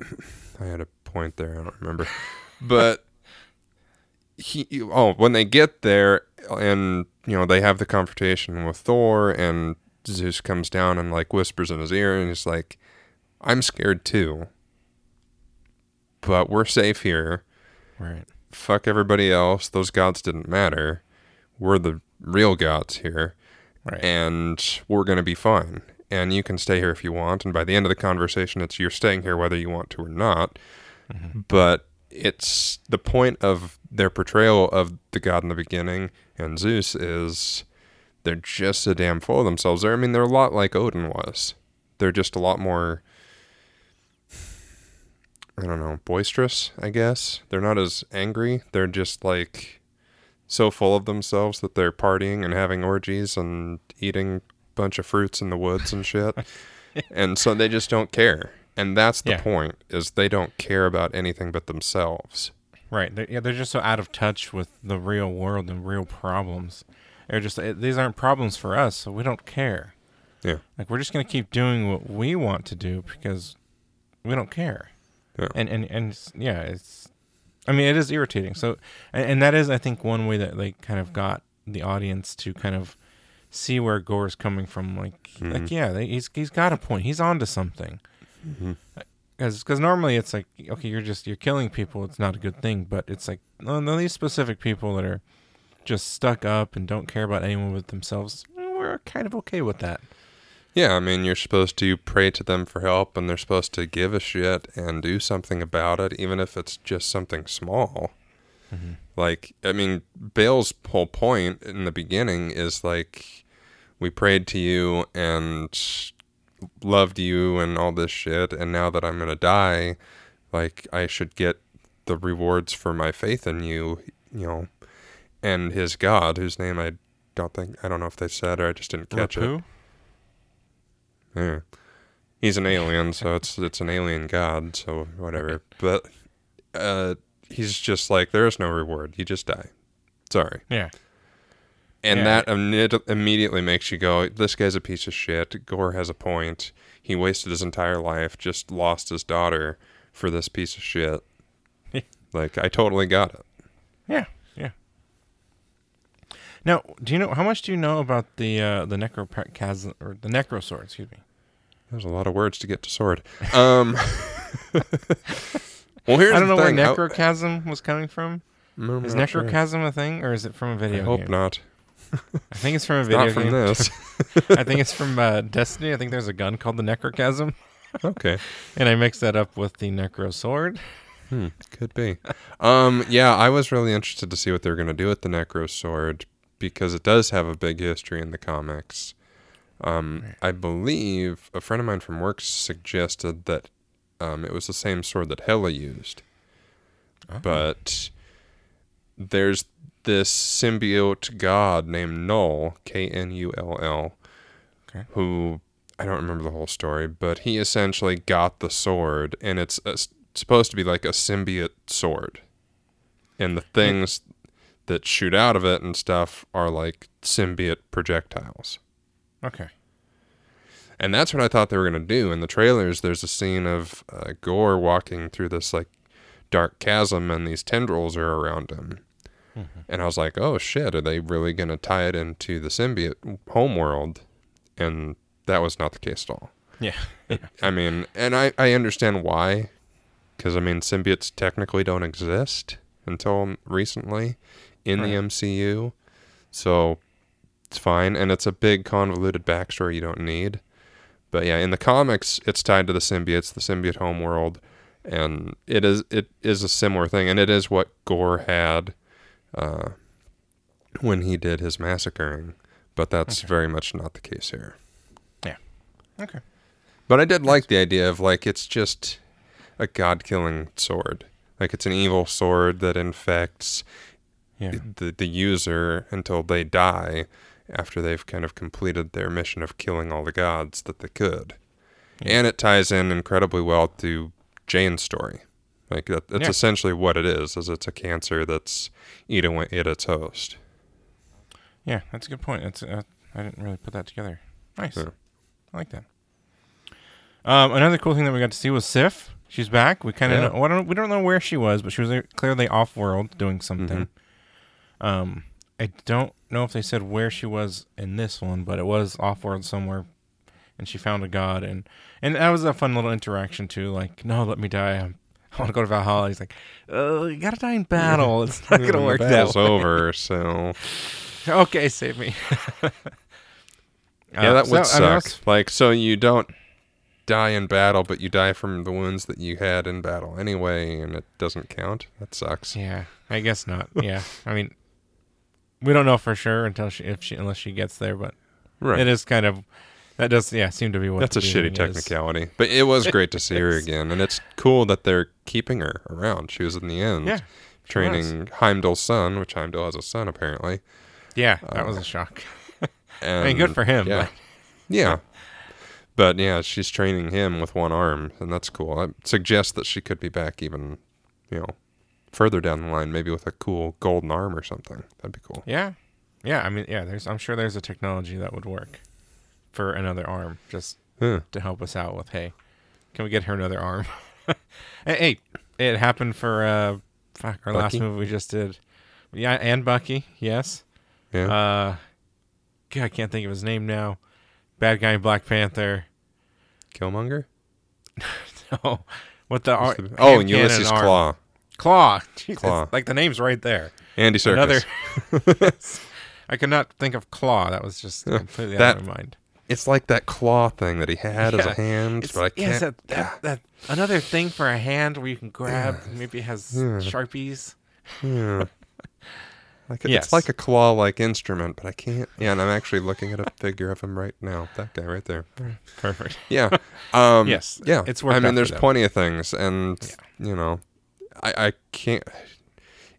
[0.60, 1.52] I had a point there.
[1.60, 2.08] I don't remember,
[2.62, 3.04] but
[4.38, 4.66] he.
[4.82, 9.76] Oh, when they get there, and you know they have the confrontation with Thor, and
[10.06, 12.78] Zeus comes down and like whispers in his ear, and he's like,
[13.40, 14.48] "I'm scared too,
[16.20, 17.44] but we're safe here.
[17.98, 19.68] right Fuck everybody else.
[19.68, 21.02] Those gods didn't matter.
[21.58, 23.34] We're the real gods here."
[23.84, 25.82] right and we're going to be fine.
[26.10, 27.44] And you can stay here if you want.
[27.44, 30.02] And by the end of the conversation, it's you're staying here whether you want to
[30.02, 30.58] or not.
[31.12, 31.40] Mm-hmm.
[31.46, 36.94] But it's the point of their portrayal of the god in the beginning and Zeus
[36.94, 37.64] is
[38.22, 39.82] they're just so damn full of themselves.
[39.82, 41.54] They're, I mean, they're a lot like Odin was.
[41.98, 43.02] They're just a lot more,
[45.58, 47.40] I don't know, boisterous, I guess.
[47.50, 48.62] They're not as angry.
[48.72, 49.80] They're just like
[50.46, 54.40] so full of themselves that they're partying and having orgies and eating a
[54.74, 56.34] bunch of fruits in the woods and shit.
[57.10, 58.52] and so they just don't care.
[58.76, 59.40] And that's the Yeah.
[59.42, 62.50] point is they don't care about anything but themselves.
[62.90, 63.14] Right.
[63.14, 66.84] They're, yeah, they're just so out of touch with the real world and real problems.
[67.28, 69.94] They're just eh, these aren't problems for us, so we don't care.
[70.42, 70.56] Yeah.
[70.78, 73.56] Like we're just gonna keep doing what we want to do because
[74.24, 74.90] we don't care.
[75.38, 75.48] Yeah.
[75.54, 77.08] And and and yeah, it's.
[77.68, 78.54] I mean, it is irritating.
[78.54, 78.78] So,
[79.12, 82.34] and, and that is, I think, one way that they kind of got the audience
[82.36, 82.96] to kind of
[83.50, 84.96] see where Gore's coming from.
[84.96, 85.52] Like, Mm-hmm.
[85.52, 87.04] like yeah, they, he's he's got a point.
[87.04, 88.00] He's onto something.
[88.46, 88.72] Mm-hmm.
[89.48, 92.04] Because normally it's like okay, you're just you're killing people.
[92.04, 92.84] It's not a good thing.
[92.84, 95.20] But it's like no, no, these specific people that are
[95.84, 98.44] just stuck up and don't care about anyone but themselves.
[98.56, 100.00] We're kind of okay with that.
[100.74, 103.86] Yeah, I mean, you're supposed to pray to them for help, and they're supposed to
[103.86, 108.12] give a shit and do something about it, even if it's just something small.
[108.72, 108.96] Mhm.
[109.16, 110.02] Like, I mean,
[110.34, 113.44] Bale's whole point in the beginning is like,
[113.98, 115.68] we prayed to you and
[116.82, 119.96] loved you and all this shit, and now that I'm gonna die,
[120.52, 121.60] like, I should get
[122.06, 124.00] the rewards for my faith in you,
[124.32, 124.68] you know,
[125.42, 126.94] and his God, whose name I
[127.34, 129.42] don't think, I don't know if they said or I just didn't catch it.
[129.42, 129.62] Rapu?
[131.34, 131.60] Yeah.
[132.40, 135.62] He's an alien, so it's it's an alien god, so whatever.
[135.78, 136.06] But
[136.74, 137.16] uh
[137.48, 139.14] he's just like there is no reward.
[139.16, 139.68] You just die.
[140.30, 140.60] Sorry.
[140.68, 140.88] Yeah.
[142.02, 142.24] And Yeah.
[142.24, 145.66] that imme- immediately makes you go, this guy's a piece of shit.
[145.66, 146.72] Gore has a point.
[147.02, 149.78] He wasted his entire life, just lost his daughter
[150.12, 151.20] for this piece of shit.
[152.32, 153.44] like I totally got it.
[154.08, 154.24] Yeah.
[154.56, 154.70] Yeah.
[156.64, 160.16] Now, do you know how much do you know about the uh, the necrochasm or
[160.20, 160.84] the necrosword?
[160.84, 161.18] Excuse me.
[161.90, 163.22] There's a lot of words to get to sword.
[163.52, 163.96] Um
[166.06, 166.76] Well, here's I don't the know thing.
[166.76, 168.42] where I- necrochasm was coming from.
[168.78, 169.42] I'm Is not sure.
[169.42, 171.30] necrochasm a thing, or is it from a video I hope game?
[171.30, 171.60] not.
[172.12, 173.52] I think it's from a video Not from game.
[173.52, 173.90] this.
[174.50, 175.92] I think it's from uh, Destiny.
[175.92, 177.54] I think there's a gun called the necrochasm,
[178.04, 178.38] okay.
[178.76, 180.80] and I mixed that up with the necro sword.
[181.30, 182.16] Hmm, could be.
[182.58, 185.28] Um, yeah, I was really interested to see what they're going to do with the
[185.28, 186.26] Necro Sword
[186.58, 189.14] because it does have a big history in the comics.
[189.80, 193.70] Um, I believe a friend of mine from work suggested that
[194.20, 196.22] um, it was the same sword that Hela used,
[197.42, 198.10] but
[199.20, 199.66] there's
[200.04, 204.16] this symbiote god named Knull, K N U L L,
[205.10, 205.60] who
[205.98, 209.98] I don't remember the whole story, but he essentially got the sword, and it's a,
[210.34, 212.40] supposed to be like a symbiote sword,
[213.38, 214.22] and the things
[214.86, 218.78] that shoot out of it and stuff are like symbiote projectiles.
[219.44, 219.68] Okay.
[220.98, 222.32] And that's what I thought they were going to do.
[222.32, 225.88] In the trailers, there's a scene of uh, Gore walking through this like
[226.50, 228.98] dark chasm, and these tendrils are around him.
[229.56, 229.80] Mm-hmm.
[229.88, 232.68] And I was like, oh shit, are they really going to tie it into the
[232.68, 234.20] symbiote homeworld?
[234.76, 236.50] And that was not the case at all.
[236.78, 236.96] Yeah.
[237.62, 239.70] I mean, and I, I understand why.
[240.36, 244.36] Because, I mean, symbiotes technically don't exist until recently
[244.84, 245.92] in the MCU.
[246.50, 246.98] So
[247.66, 248.16] it's fine.
[248.16, 250.60] And it's a big, convoluted backstory you don't need.
[251.30, 254.60] But yeah, in the comics, it's tied to the symbiotes, the symbiote homeworld.
[255.04, 257.28] And it is it is a similar thing.
[257.28, 258.94] And it is what Gore had
[259.54, 259.90] uh,
[261.00, 262.54] when he did his massacring.
[262.94, 263.48] But that's Okay.
[263.48, 264.74] very much not the case here.
[265.44, 265.56] Yeah.
[266.20, 266.40] Okay.
[267.08, 269.18] But I did like the idea of like it's just
[269.78, 271.24] a god killing sword.
[271.58, 273.84] Like it's an evil sword that infects
[274.58, 274.72] Yeah.
[274.96, 277.24] the the user until they die
[277.72, 281.54] after they've kind of completed their mission of killing all the gods that they could.
[282.20, 282.38] Yeah.
[282.38, 284.32] And it ties in incredibly well to
[284.66, 285.40] Jane's story.
[285.90, 286.48] Like that, that's Yeah.
[286.50, 287.56] essentially what it is.
[287.56, 288.90] Is it's a cancer that's
[289.28, 290.56] eating at its host.
[291.84, 292.62] Yeah, that's a good point.
[292.62, 293.02] That's uh,
[293.34, 294.40] I didn't really put that together.
[294.78, 294.96] Nice.
[294.96, 295.10] Yeah.
[295.72, 296.04] I like that.
[297.44, 299.30] Um, another cool thing that we got to see was Sif.
[299.48, 300.04] She's back.
[300.04, 300.58] We kind of Yeah.
[300.58, 303.60] well, don't, we don't know where she was, but she was clearly off world doing
[303.60, 304.06] something.
[305.00, 305.06] Mm-hmm.
[305.06, 305.44] Um,
[305.80, 309.16] I don't know if they said where she was in this one, but it was
[309.18, 310.04] off world somewhere,
[310.78, 311.88] and she found a god, and
[312.20, 313.90] and that was a fun little interaction too.
[313.90, 314.92] Like, no, let me die.
[314.98, 315.18] I'm,
[315.58, 316.28] I want to go to Valhalla.
[316.28, 316.54] He's like,
[316.88, 318.42] oh, you gotta die in battle.
[318.44, 319.62] It's not gonna work that battle's way.
[319.62, 320.72] over, so
[321.48, 322.34] okay, save me.
[324.32, 325.24] Yeah, that would so, I mean, suck.
[325.24, 326.48] that's- like, so you don't
[327.26, 331.00] die in battle, but you die from the wounds that you had in battle anyway,
[331.00, 332.06] and it doesn't count.
[332.20, 332.76] That sucks.
[332.76, 333.88] Yeah, I guess not.
[333.94, 334.72] Yeah, I mean,
[335.82, 338.16] we don't know for sure until she, if she, unless she gets there.
[338.16, 338.34] But
[338.80, 339.00] Right.
[339.00, 339.62] it is kind of
[340.20, 341.78] that does, yeah, seem to be what That's a shitty feeling is.
[342.04, 345.80] technicality, but it was great to see her again, and it's cool that they're keeping
[345.80, 346.50] her around.
[346.50, 347.40] She was in the end Yeah,
[347.88, 350.80] training Heimdall's son, which Heimdall has a son apparently.
[351.34, 352.42] Yeah, that Uh, was a shock.
[352.80, 352.90] And
[353.22, 354.06] I mean, good for him.
[354.06, 354.32] Yeah, but-
[354.88, 355.18] yeah.
[356.16, 358.98] But yeah, she's training him with one arm, and that's cool.
[358.98, 360.98] I suggest that she could be back even,
[361.50, 361.66] you know,
[362.30, 365.02] further down the line, maybe with a cool golden arm or something.
[365.18, 365.62] That'd be cool.
[365.66, 365.92] yeah,
[366.44, 366.62] yeah.
[366.62, 367.04] I mean, yeah.
[367.04, 369.00] There's, I'm sure there's a technology that would work
[369.72, 371.40] for another arm, just Huh.
[371.52, 372.30] to help us out with.
[372.30, 372.52] Hey,
[373.14, 374.06] can we get her another arm?
[375.06, 375.38] hey,
[375.78, 376.98] it happened for uh,
[377.34, 378.00] fuck, our last Bucky?
[378.00, 378.78] movie we just did.
[379.32, 380.24] Yeah, and Bucky.
[380.38, 380.82] Yes.
[381.32, 381.44] Yeah.
[381.52, 381.96] Uh,
[382.90, 384.18] God, I can't think of his name now.
[384.78, 386.06] Bad guy in Black Panther.
[386.94, 387.44] Killmonger?
[388.84, 389.00] No,
[389.48, 390.88] what the ar- oh, and Ulysses.
[390.92, 391.34] Klaue.
[391.76, 392.22] Klaue.
[392.36, 392.92] Jesus, Klaue.
[392.92, 393.90] Like the name's right there.
[394.16, 394.84] Andy Serkis.
[395.32, 395.72] Another.
[396.48, 397.70] I could not think of Klaue.
[397.70, 399.36] That was just completely out That- of my mind.
[399.70, 402.78] It's like that claw thing that he had as a hand, It's, but I yeah,
[402.78, 402.80] can't.
[402.80, 406.00] that, that, that another thing for a hand where you can grab.
[406.12, 406.98] Maybe it has Yeah.
[406.98, 407.74] sharpies.
[408.22, 408.64] Yeah.
[409.88, 410.26] Like Yes.
[410.26, 412.28] it's like a claw-like instrument, but I can't.
[412.38, 414.68] Yeah, and I'm actually looking at a figure of him right now.
[414.76, 415.46] That guy right there.
[415.96, 416.38] Perfect.
[416.48, 416.70] Yeah.
[417.12, 418.04] Um, Yes, Yeah.
[418.06, 419.98] it's worked I mean, there's plenty of things, and
[420.38, 420.78] you know,
[421.42, 422.22] I I can't.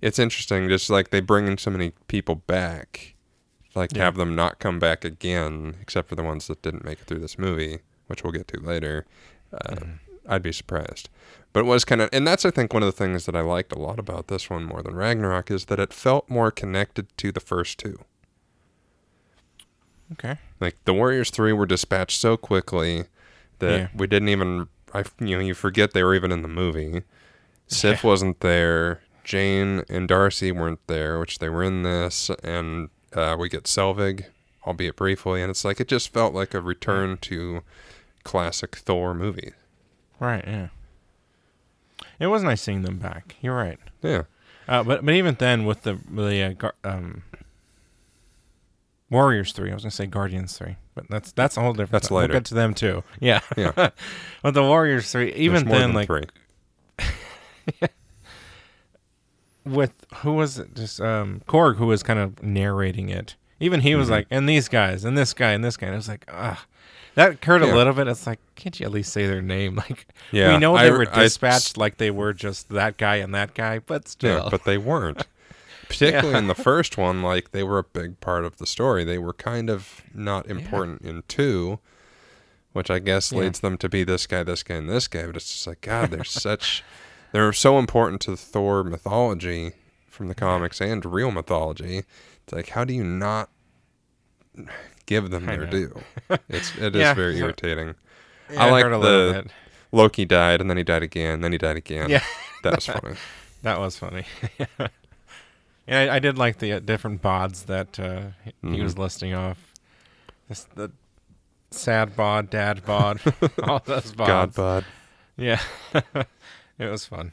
[0.01, 3.15] It's interesting, just like they bring in so many people back,
[3.75, 4.03] like Yeah.
[4.05, 7.19] have them not come back again, except for the ones that didn't make it through
[7.19, 9.05] this movie, which we'll get to later.
[9.53, 9.91] Uh, Mm-hmm.
[10.27, 11.09] I'd be surprised.
[11.51, 13.41] But it was kind of, and that's I think one of the things that I
[13.41, 17.07] liked a lot about this one more than Ragnarok is that it felt more connected
[17.17, 17.97] to the first two.
[20.13, 20.37] Okay.
[20.59, 23.05] Like the Warriors three were dispatched so quickly
[23.59, 23.87] that Yeah.
[23.95, 24.67] we didn't even.
[24.93, 27.03] I you know you forget they were even in the movie.
[27.67, 28.09] Sif Yeah.
[28.09, 29.01] wasn't there.
[29.23, 34.25] Jane and Darcy weren't there, which they were in this, and uh, we get Selvig,
[34.65, 37.61] albeit briefly, and it's like it just felt like a return to
[38.23, 39.51] classic Thor movie.
[40.19, 40.43] Right.
[40.47, 40.67] Yeah.
[42.19, 43.35] It was nice seeing them back.
[43.41, 43.79] You're right.
[44.03, 44.23] Yeah,
[44.67, 47.23] Uh, but but even then, with the the uh, gar- um,
[49.09, 51.91] Warriors three, I was gonna say Guardians three, but that's that's a whole different.
[51.91, 52.31] That's later.
[52.33, 53.03] we'll get to them too.
[53.19, 53.41] Yeah.
[53.57, 53.71] Yeah.
[54.43, 56.25] but the Warriors three, even then, like three.
[59.65, 60.73] with who was it?
[60.75, 63.35] Just um, Korg, who was kind of narrating it.
[63.59, 64.11] Even he was Mm-hmm.
[64.13, 65.87] like, and these guys, and this guy, and this guy.
[65.87, 66.65] And it was like, ah,
[67.15, 67.73] that hurt Yeah.
[67.73, 68.07] a little bit.
[68.07, 69.75] It's like, can't you at least say their name?
[69.89, 73.17] Like, Yeah, we know I- they were I- dispatched like they were just that guy
[73.17, 75.27] and that guy, but still, Yeah, but they weren't.
[75.89, 79.03] Particularly in the first one, like they were a big part of the story.
[79.03, 81.79] They were kind of not important in two,
[82.71, 83.39] which I guess Yeah.
[83.39, 85.25] leads them to be this guy, this guy, and this guy.
[85.27, 86.81] But it's just like God, they're such,
[87.31, 89.71] they're so important to the Thor mythology
[90.09, 92.03] from the comics and real mythology.
[92.43, 93.49] It's like how do you not
[95.05, 95.71] give them I their know.
[95.71, 96.01] due?
[96.49, 97.95] It's it is Yeah, very irritating.
[98.51, 99.51] Yeah, I like the- bit.
[99.93, 102.09] Loki died, and then he died again, then he died again.
[102.09, 102.23] Yeah.
[102.63, 103.15] that was funny.
[103.63, 104.25] That was funny.
[105.87, 108.81] and I, I did like the uh, different bods that uh, he- Mm-hmm.
[108.83, 109.57] was listing off.
[110.49, 110.91] This, the
[111.69, 113.19] sad bod, dad bod,
[113.63, 114.27] all those bods.
[114.27, 114.85] God, bod.
[115.37, 115.61] Yeah,
[116.87, 117.31] it was fun.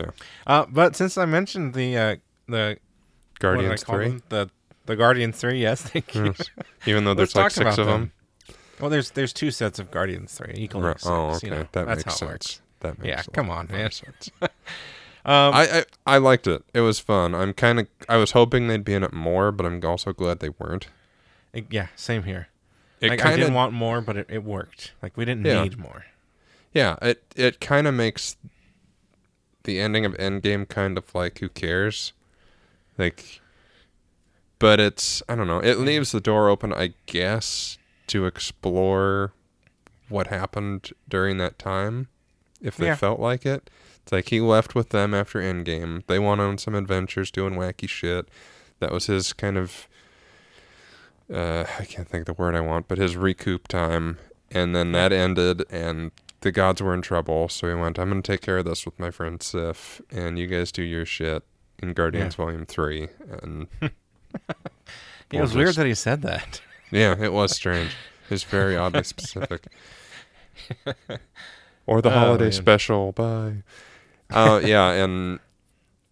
[0.00, 0.10] Yeah.
[0.46, 2.16] Uh, but since I mentioned the uh,
[2.48, 2.78] the
[3.38, 4.08] Guardians what did I call three.
[4.08, 4.22] them?
[4.28, 4.50] the
[4.86, 6.24] the Guardians three, yes, thank you.
[6.26, 6.50] Yes.
[6.86, 8.12] Even though there's like six of them.
[8.46, 8.56] them.
[8.80, 10.94] Well, there's there's two sets of Guardians three, equal Right.
[10.98, 11.46] six, Oh, okay.
[11.46, 12.30] you know, that that's makes how it sense.
[12.30, 12.60] works.
[12.80, 13.26] That makes sense.
[13.28, 13.90] Yeah, come on, man.
[13.90, 14.30] sense.
[15.24, 15.62] Um, I,
[16.06, 16.64] I I liked it.
[16.74, 17.32] It was fun.
[17.32, 17.86] I'm kind of.
[18.08, 20.88] I was hoping they'd be in it more, but I'm also glad they weren't.
[21.52, 22.48] it- yeah, same here.
[23.00, 24.94] It like, I didn't want more, but it, it worked.
[25.00, 25.62] Like we didn't Yeah.
[25.62, 26.06] need more.
[26.74, 26.96] Yeah.
[27.00, 28.36] It it kind of makes
[29.64, 32.12] the ending of Endgame kind of like who cares,
[32.98, 33.40] like.
[34.58, 35.58] But it's I don't know.
[35.58, 39.32] It leaves the door open, I guess, to explore
[40.08, 42.06] what happened during that time,
[42.60, 42.94] if they Yeah.
[42.94, 43.68] felt like it.
[44.04, 46.04] It's like he left with them after Endgame.
[46.06, 48.28] They went on some adventures doing wacky shit.
[48.78, 49.88] That was his kind of
[51.32, 54.18] uh, I can't think the word I want, but his recoup time.
[54.50, 56.10] And then that ended and
[56.42, 58.98] the gods were in trouble, so he went, I'm gonna take care of this with
[58.98, 61.42] my friend Sif, and you guys do your shit
[61.82, 63.08] in Guardians Volume Three.
[63.42, 63.92] And It
[65.32, 66.60] We'll was weird that he said that.
[66.90, 67.92] yeah, it was strange.
[68.30, 69.66] It's very oddly specific.
[71.86, 72.52] Or the Oh, holiday man.
[72.52, 73.10] special.
[73.12, 73.64] Bye.
[74.30, 75.40] Uh, yeah, and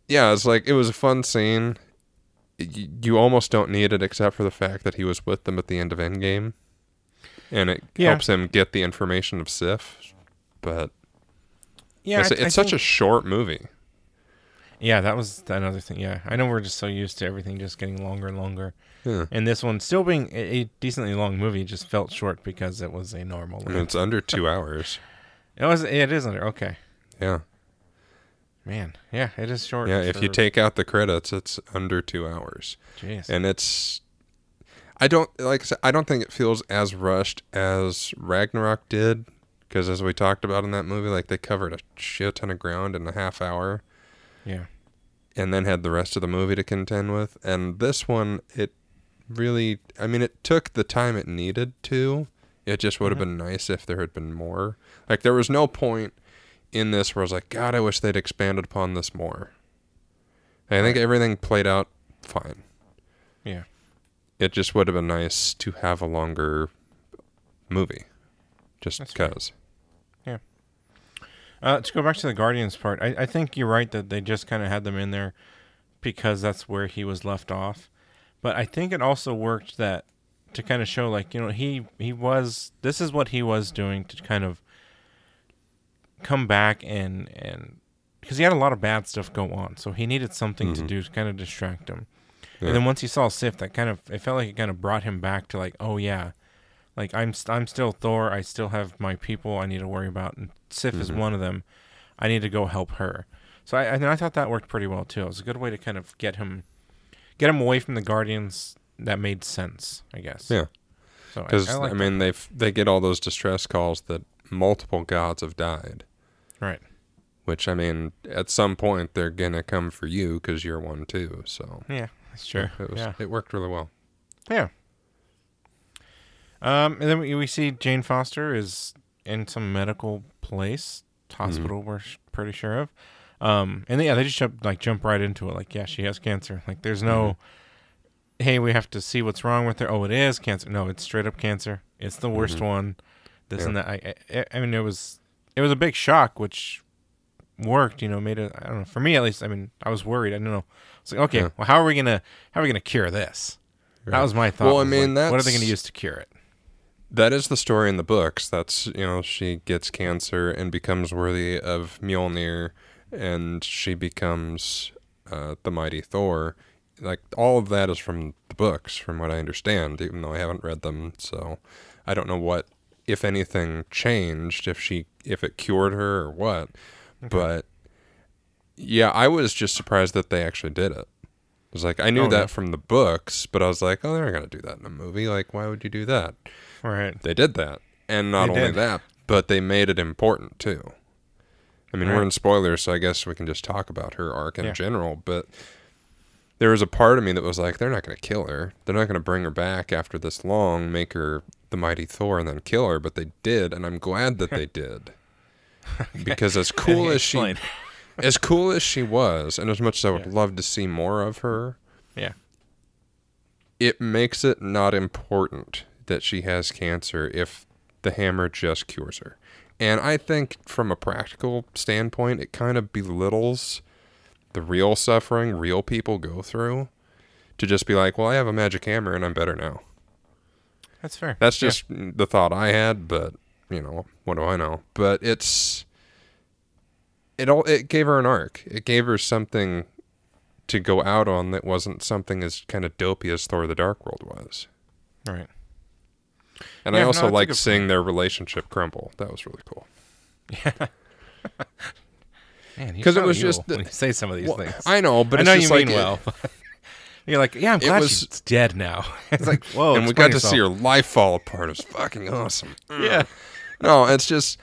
[0.08, 1.76] yeah, it's like it was a fun scene.
[2.58, 5.68] You almost don't need it except for the fact that he was with them at
[5.68, 6.52] the end of Endgame,
[7.52, 8.10] and it Yeah.
[8.10, 10.12] helps him get the information of Sif.
[10.60, 10.90] But
[12.04, 13.66] Yeah, it's, I- I it's such a short movie.
[14.78, 15.00] yeah.
[15.00, 15.98] That was another thing.
[16.00, 19.26] Yeah, I know we're just so used to everything just getting longer and longer, Yeah.
[19.30, 22.92] and this one still being a, a decently long movie just felt short because it
[22.92, 23.62] was a normal.
[23.66, 23.82] I length.
[23.88, 24.98] it's under two hours.
[25.56, 25.82] It was.
[25.82, 26.44] It is under.
[26.46, 26.76] Okay,
[27.20, 27.40] Yeah,
[28.64, 28.94] man.
[29.12, 29.88] Yeah, it is short.
[29.88, 30.00] yeah.
[30.00, 32.76] If you take out the credits, it's under two hours.
[32.98, 33.28] jeez.
[33.28, 34.00] and it's
[34.98, 39.26] I don't like I said, I don't think it feels as rushed as Ragnarok did
[39.70, 42.58] because as we talked about in that movie like they covered a shit ton of
[42.58, 43.82] ground in a half hour.
[44.44, 44.64] Yeah,
[45.36, 47.38] and then had the rest of the movie to contend with.
[47.44, 48.74] And this one it
[49.28, 52.26] really I mean it took the time it needed to.
[52.66, 53.38] It just would have mm-hmm.
[53.38, 54.76] been nice if there had been more.
[55.08, 56.12] Like there was no point
[56.72, 59.52] in this where I was like god I wish they'd expanded upon this more.
[60.68, 61.88] I think everything played out
[62.22, 62.62] fine.
[63.44, 63.62] Yeah.
[64.38, 66.68] it just would have been nice to have a longer
[67.68, 68.04] movie.
[68.80, 69.52] Just because
[71.62, 74.20] Uh, to go back to the Guardians part, I, I think you're right that they
[74.22, 75.34] just kind of had them in there
[76.00, 77.90] because that's where he was left off.
[78.40, 80.06] But I think it also worked that
[80.54, 83.70] to kind of show like you know he he was this is what he was
[83.70, 84.60] doing to kind of
[86.22, 87.76] come back and and
[88.20, 90.82] because he had a lot of bad stuff go on, so he needed something to
[90.82, 90.86] Mhm.
[90.86, 92.06] do to kind of distract him.
[92.60, 92.68] Yeah.
[92.68, 94.80] And then once he saw Sif, that kind of it felt like it kind of
[94.80, 96.32] brought him back to like, oh yeah,
[96.96, 98.32] like I'm st- I'm still Thor.
[98.32, 101.16] I still have my people I need to worry about, and Sif is Mhm.
[101.16, 101.62] one of them.
[102.18, 103.26] I need to go help her.
[103.64, 105.22] So I and I thought that worked pretty well too.
[105.22, 106.64] It was a good way to kind of get him
[107.38, 108.76] get him away from the Guardians.
[108.98, 110.50] That made sense, I guess.
[110.50, 110.66] Yeah.
[111.32, 115.40] So Because I, I, mean, they they get all those distress calls that multiple gods
[115.42, 116.04] have died.
[116.60, 116.80] right.
[117.46, 121.42] Which I mean, at some point they're gonna come for you because you're one too.
[121.46, 122.68] So Yeah, that's true.
[122.78, 123.14] it was yeah.
[123.18, 123.90] it worked really well.
[124.50, 124.68] Yeah.
[126.62, 128.92] Um, and then we, we see Jane Foster is
[129.24, 131.82] in some medical place, hospital.
[131.82, 132.88] We're sh- pretty sure of.
[133.40, 135.54] Um, and yeah, they just jump like jump right into it.
[135.54, 136.62] Like, yeah, she has cancer.
[136.68, 137.36] Like, there's no,
[138.38, 139.90] hey, we have to see what's wrong with her.
[139.90, 140.68] Oh, it is cancer.
[140.68, 141.82] No, it's straight up cancer.
[141.98, 142.66] It's the worst Mhm.
[142.66, 142.96] one.
[143.48, 143.66] This Yeah.
[143.66, 143.88] and that.
[143.88, 145.20] I, I, I mean, it was,
[145.56, 146.82] it was a big shock, which
[147.58, 148.02] worked.
[148.02, 148.52] You know, made it.
[148.58, 148.84] I don't know.
[148.84, 149.42] For me, at least.
[149.42, 150.34] I mean, I was worried.
[150.34, 150.64] I don't know.
[151.00, 151.48] It's like, okay, Yeah.
[151.56, 152.20] well, how are we gonna,
[152.52, 153.56] how are we gonna cure this?
[154.06, 154.66] That was my thought.
[154.66, 156.28] Well, I mean, like, what are they going to use to cure it?
[157.10, 158.48] That is the story in the books.
[158.48, 162.70] That's you know she gets cancer and becomes worthy of Mjolnir,
[163.10, 164.92] and she becomes
[165.30, 166.54] uh, the mighty Thor.
[167.00, 170.00] Like all of that is from the books, from what I understand.
[170.00, 171.58] Even though I haven't read them, so
[172.06, 172.68] I don't know what,
[173.06, 174.68] if anything, changed.
[174.68, 176.68] If she, if it cured her or what.
[177.20, 177.66] But
[178.76, 181.08] yeah, I was just surprised that they actually did it.
[181.24, 182.46] I was like, I knew Oh, that yeah.
[182.46, 184.90] from the books, but I was like, oh, they're not gonna do that in a
[184.90, 185.28] movie.
[185.28, 186.34] Like, why would you do that?
[186.82, 187.20] Right.
[187.22, 187.80] They did that.
[188.08, 188.74] And not They only did.
[188.76, 190.92] that, but they made it important too.
[191.92, 194.58] I mean, we're in spoilers, so I guess we can just talk about her arc
[194.58, 194.72] in Yeah.
[194.72, 195.46] general, but
[196.58, 198.72] there was a part of me that was like, they're not going to kill her.
[198.84, 202.38] They're not going to bring her back after this long, make her the mighty Thor
[202.38, 205.12] and then kill her, but they did, and I'm glad that they did.
[206.24, 207.54] Because as cool as she
[208.18, 210.32] as cool as she was, and as much as I would Yeah.
[210.32, 211.76] love to see more of her,
[212.14, 212.32] Yeah.
[213.80, 217.64] it makes it not important that she has cancer if
[218.02, 219.38] the hammer just cures her.
[219.78, 223.80] And I think from a practical standpoint, it kind of belittles
[224.52, 226.88] the real suffering real people go through
[227.56, 229.80] to just be like, well, I have a magic hammer and I'm better now.
[231.00, 231.36] That's fair.
[231.40, 231.68] That's Yeah.
[231.68, 233.34] just the thought I had, but
[233.70, 234.82] you know, what do I know?
[234.94, 235.86] But it's
[237.38, 238.62] it all it gave her an arc.
[238.66, 239.84] It gave her something
[240.66, 244.04] to go out on that wasn't something as kind of dopey as Thor: The Dark
[244.04, 244.66] World was.
[245.26, 245.46] right.
[246.84, 249.12] And Yeah, I also a liked seeing their relationship crumble.
[249.18, 249.86] That was really cool.
[252.76, 254.74] Man, you 'Cause it was just the- when you say some of these Well, things.
[254.86, 256.18] I know, but I it's know you mean like well.
[257.26, 259.04] You're like, yeah, I'm It glad was- she's dead now.
[259.30, 259.94] it's like, whoa.
[259.96, 261.68] and we got to see her life fall apart.
[261.68, 262.76] It was fucking awesome.
[262.90, 263.22] Yeah.
[263.22, 263.26] Mm.
[263.82, 264.58] No, it's just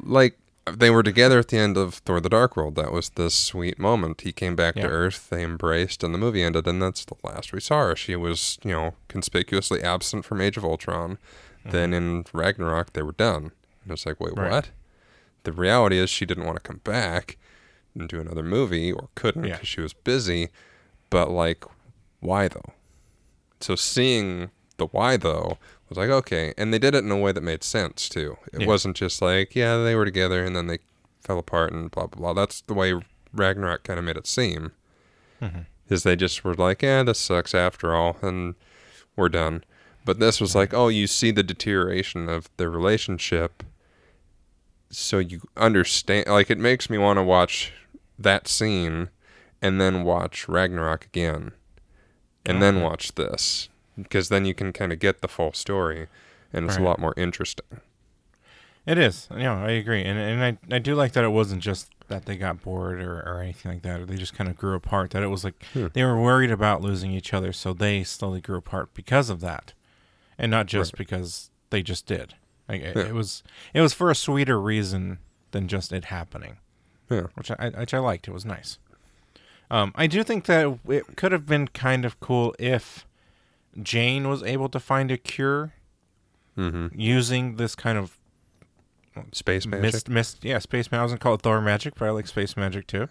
[0.00, 0.36] like
[0.76, 2.74] they were together at the end of Thor: The Dark World.
[2.76, 4.22] That was the sweet moment.
[4.22, 4.82] He came back Yeah.
[4.84, 5.28] to Earth.
[5.30, 6.66] They embraced, and the movie ended.
[6.66, 7.96] And that's the last we saw her.
[7.96, 11.18] She was, you know, conspicuously absent from Age of Ultron.
[11.64, 13.52] Then in Ragnarok, they were done.
[13.84, 14.40] And it's like, wait, Mm-hmm.
[14.40, 14.50] Right.
[14.52, 14.70] what?
[15.44, 17.36] The reality is, she didn't want to come back
[17.94, 19.54] and do another movie, or couldn't Yeah.
[19.54, 20.48] because she was busy.
[21.10, 21.64] But like,
[22.20, 22.72] why though?
[23.60, 27.32] So seeing the why though was like okay, and they did it in a way
[27.32, 28.36] that made sense too.
[28.52, 28.66] It Yeah.
[28.66, 30.78] wasn't just like yeah they were together and then they
[31.22, 32.32] fell apart and blah blah blah.
[32.34, 32.94] That's the way
[33.32, 34.72] Ragnarok kind of made it seem.
[35.42, 35.66] Mhm.
[35.88, 38.54] Is they just were like yeah this sucks after all and
[39.16, 39.64] we're done.
[40.04, 43.62] But this was like oh you see the deterioration of their relationship,
[44.90, 46.26] so you understand.
[46.28, 47.72] Like it makes me want to watch
[48.18, 49.10] that scene
[49.62, 51.52] and then watch Ragnarok again
[52.46, 53.68] and then watch this
[54.02, 56.06] because then you can kind of get the full story
[56.52, 56.82] and it's Right.
[56.84, 57.66] a lot more interesting.
[58.86, 59.28] It is.
[59.36, 60.02] Yeah, I agree.
[60.02, 63.20] And and I, I do like that it wasn't just that they got bored or,
[63.20, 64.00] or anything like that.
[64.00, 65.10] Or they just kind of grew apart.
[65.10, 65.88] That it was like Hmm.
[65.92, 69.74] they were worried about losing each other, so they slowly grew apart because of that,
[70.38, 70.98] and not just Right.
[70.98, 72.34] because they just did.
[72.66, 73.08] Like it, Yeah.
[73.08, 73.42] it was
[73.74, 75.18] it was for a sweeter reason
[75.50, 76.56] than just it happening.
[77.10, 77.26] Yeah.
[77.34, 78.26] which I which I liked.
[78.28, 78.78] It was nice.
[79.70, 83.04] Um, I do think that it could have been kind of cool if
[83.82, 85.72] Jane was able to find a cure
[86.56, 86.88] Mm-hmm.
[87.00, 88.18] using this kind of
[89.32, 89.82] Space magic.
[89.82, 91.00] mist, mist, yeah, space magic.
[91.00, 93.08] I was gonna call it Thor magic, but I like space magic too.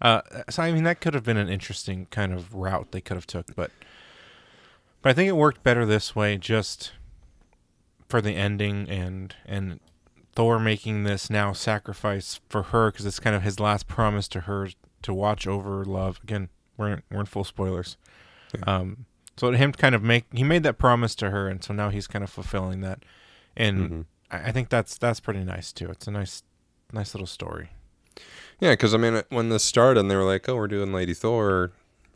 [0.00, 0.20] Uh,
[0.50, 3.26] so I mean, that could have been an interesting kind of route they could have
[3.26, 3.70] took, but
[5.02, 6.92] but I think it worked better this way, just
[8.08, 9.80] for the ending and and
[10.34, 14.40] Thor making this now sacrifice for her because it's kind of his last promise to
[14.40, 14.68] her
[15.02, 16.18] to watch over love.
[16.22, 17.96] Again, we're in, we're in full spoilers.
[18.54, 18.60] Yeah.
[18.66, 19.06] Um,
[19.36, 22.06] So him kind of make he made that promise to her, and so now he's
[22.06, 23.00] kind of fulfilling that,
[23.56, 24.04] and Mhm.
[24.30, 25.88] I, I think that's that's pretty nice too.
[25.90, 26.42] It's a nice
[26.92, 27.70] nice little story.
[28.60, 31.14] Yeah, because I mean, when this started, and they were like, "Oh, we're doing Lady
[31.14, 31.72] Thor."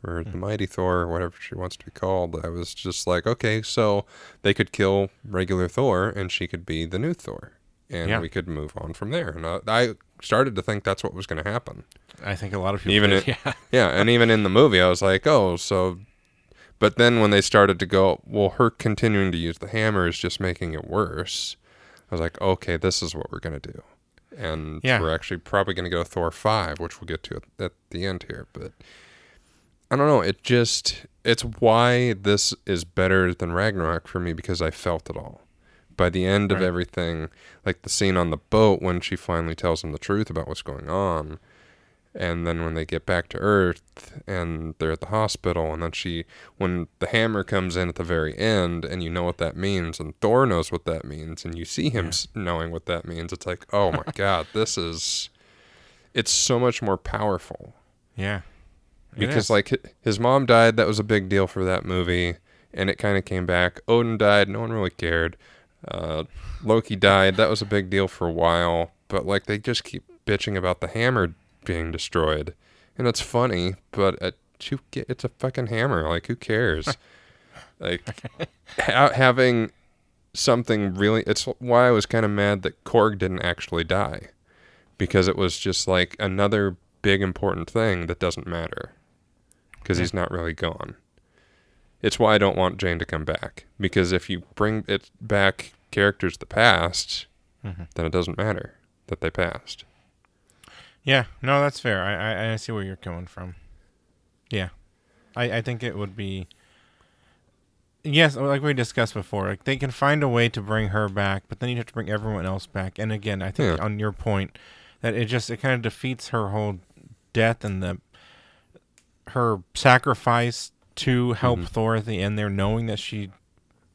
[0.07, 0.35] Or the Mhm.
[0.37, 2.37] Mighty Thor, or whatever she wants to be called.
[2.45, 4.07] I was just like, okay, so
[4.43, 7.55] they could kill regular Thor, and she could be the new Thor,
[7.91, 8.21] and Yeah.
[8.21, 9.31] we could move on from there.
[9.31, 11.83] And I, I started to think that's what was going to happen.
[12.25, 13.53] I think a lot of people Even did, it- yeah.
[13.73, 15.99] Yeah, and even in the movie, I was like, oh, so.
[16.79, 20.17] But then when they started to go, well, her continuing to use the hammer is
[20.19, 21.57] just making it worse.
[22.11, 23.83] I was like, okay, this is what we're gonna do,
[24.37, 25.01] and Yeah.
[25.01, 28.25] we're actually probably gonna go Thor five, which we'll get to at, at the end
[28.29, 28.47] here.
[28.53, 28.73] But
[29.91, 30.21] I don't know.
[30.21, 35.17] It just it's why this is better than Ragnarok for me because I felt it
[35.17, 35.43] all.
[35.97, 37.29] By the end of everything,
[37.67, 40.63] like the scene on the boat when she finally tells him the truth about what's
[40.63, 41.41] going on,
[42.15, 45.93] and then when they get back to Earth and they're at the hospital, and then
[45.93, 46.25] she,
[46.57, 50.01] when the hammer comes in at the very end, and you know what that means,
[50.01, 52.43] and Thor knows what that means, and you see him Yeah.
[52.43, 55.29] knowing what that means, it's like, oh my god, this is,
[56.15, 57.75] it's so much more powerful
[58.17, 58.41] Yeah.
[59.17, 59.51] Because is.
[59.51, 62.37] like his mom died, that was a big deal for that movie,
[62.73, 63.81] and it kind of came back.
[63.89, 65.37] Odin died, no one really cared.
[65.87, 66.25] Uh,
[66.63, 70.05] Loki died, that was a big deal for a while, but like they just keep
[70.27, 71.35] bitching about the hammer
[71.69, 72.55] being destroyed,
[72.97, 74.37] and it's funny, but it,
[74.93, 76.09] it's a fucking hammer.
[76.09, 76.97] Like who cares?
[77.79, 78.03] like
[78.81, 79.71] ha- having
[80.35, 81.23] something really.
[81.27, 84.29] It's why I was kind of mad that Korg didn't actually die,
[84.99, 88.91] because it was just like another big important thing that doesn't matter
[89.81, 90.03] because Yeah.
[90.03, 90.97] he's not really gone.
[92.03, 95.73] It's why I don't want Jane to come back because if you bring it back
[95.93, 97.27] characters of the past,
[97.65, 97.87] Mhm.
[97.95, 98.75] then it doesn't matter
[99.07, 99.85] that they passed.
[101.09, 102.03] Yeah, no, that's fair.
[102.03, 102.13] I,
[102.51, 103.55] I I see where you're coming from.
[104.51, 104.69] Yeah,
[105.35, 106.49] I I think it would be.
[108.05, 111.45] Yes, like we discussed before, like they can find a way to bring her back,
[111.49, 112.99] but then you have to bring everyone else back.
[112.99, 113.85] And again, I think Yeah.
[113.85, 114.59] on your point
[115.01, 116.79] that it just it kind of defeats her whole
[117.33, 117.99] death and the
[119.29, 121.69] her sacrifice to help Mhm.
[121.69, 123.31] Thor at the end there, knowing that she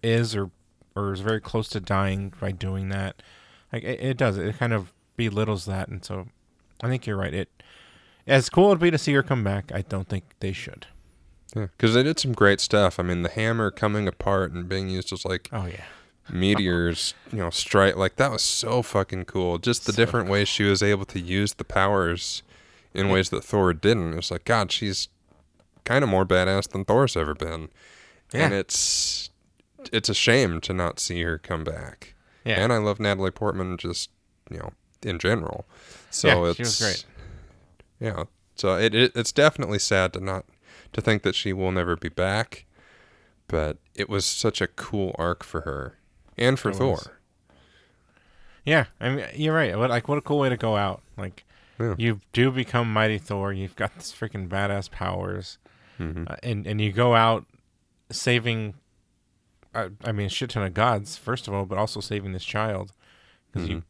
[0.01, 0.49] is or
[0.95, 3.22] or is very close to dying by doing that.
[3.72, 6.28] Like it, it does, it kind of belittles that, and so
[6.84, 7.34] I think you're right.
[7.34, 7.49] It
[8.27, 9.71] as cool it'd be to see her come back.
[9.73, 10.88] I don't think they should.
[11.55, 12.99] Yeah, because they did some great stuff.
[12.99, 15.84] I mean, the hammer coming apart and being used as like Oh yeah,
[16.31, 19.57] meteors, you know, strike like that was so fucking cool.
[19.57, 22.43] Just the So different ways she was able to use the powers
[22.93, 24.13] in ways that Thor didn't.
[24.13, 25.07] It was like, God, she's
[25.84, 27.69] kind of more badass than Thor's ever been.
[28.34, 28.45] Yeah.
[28.45, 29.29] And it's
[29.91, 32.13] it's a shame to not see her come back.
[32.45, 34.09] yeah, And I love Natalie Portman just,
[34.49, 34.71] you know,
[35.03, 35.65] in general.
[36.14, 37.05] So Yeah, it's she was great.
[37.99, 38.24] Yeah.
[38.55, 40.45] So it, it it's definitely sad to not
[40.93, 42.66] to think that she will never be back.
[43.47, 45.97] But it was such a cool arc for her.
[46.38, 46.91] And for It Thor.
[46.91, 47.09] was.
[48.66, 48.86] yeah.
[48.99, 49.78] I mean, you're right.
[49.78, 51.01] What like what a cool way to go out.
[51.18, 51.43] Like
[51.80, 51.95] Yeah.
[51.97, 53.51] you do become mighty Thor.
[53.53, 55.57] You've got this freaking badass powers,
[55.97, 57.45] hmm uh, and and you go out
[58.11, 58.76] saving.
[59.76, 62.45] Uh, I mean, a shit ton of gods first of all, but also saving this
[62.45, 62.93] child
[63.51, 63.84] because you y-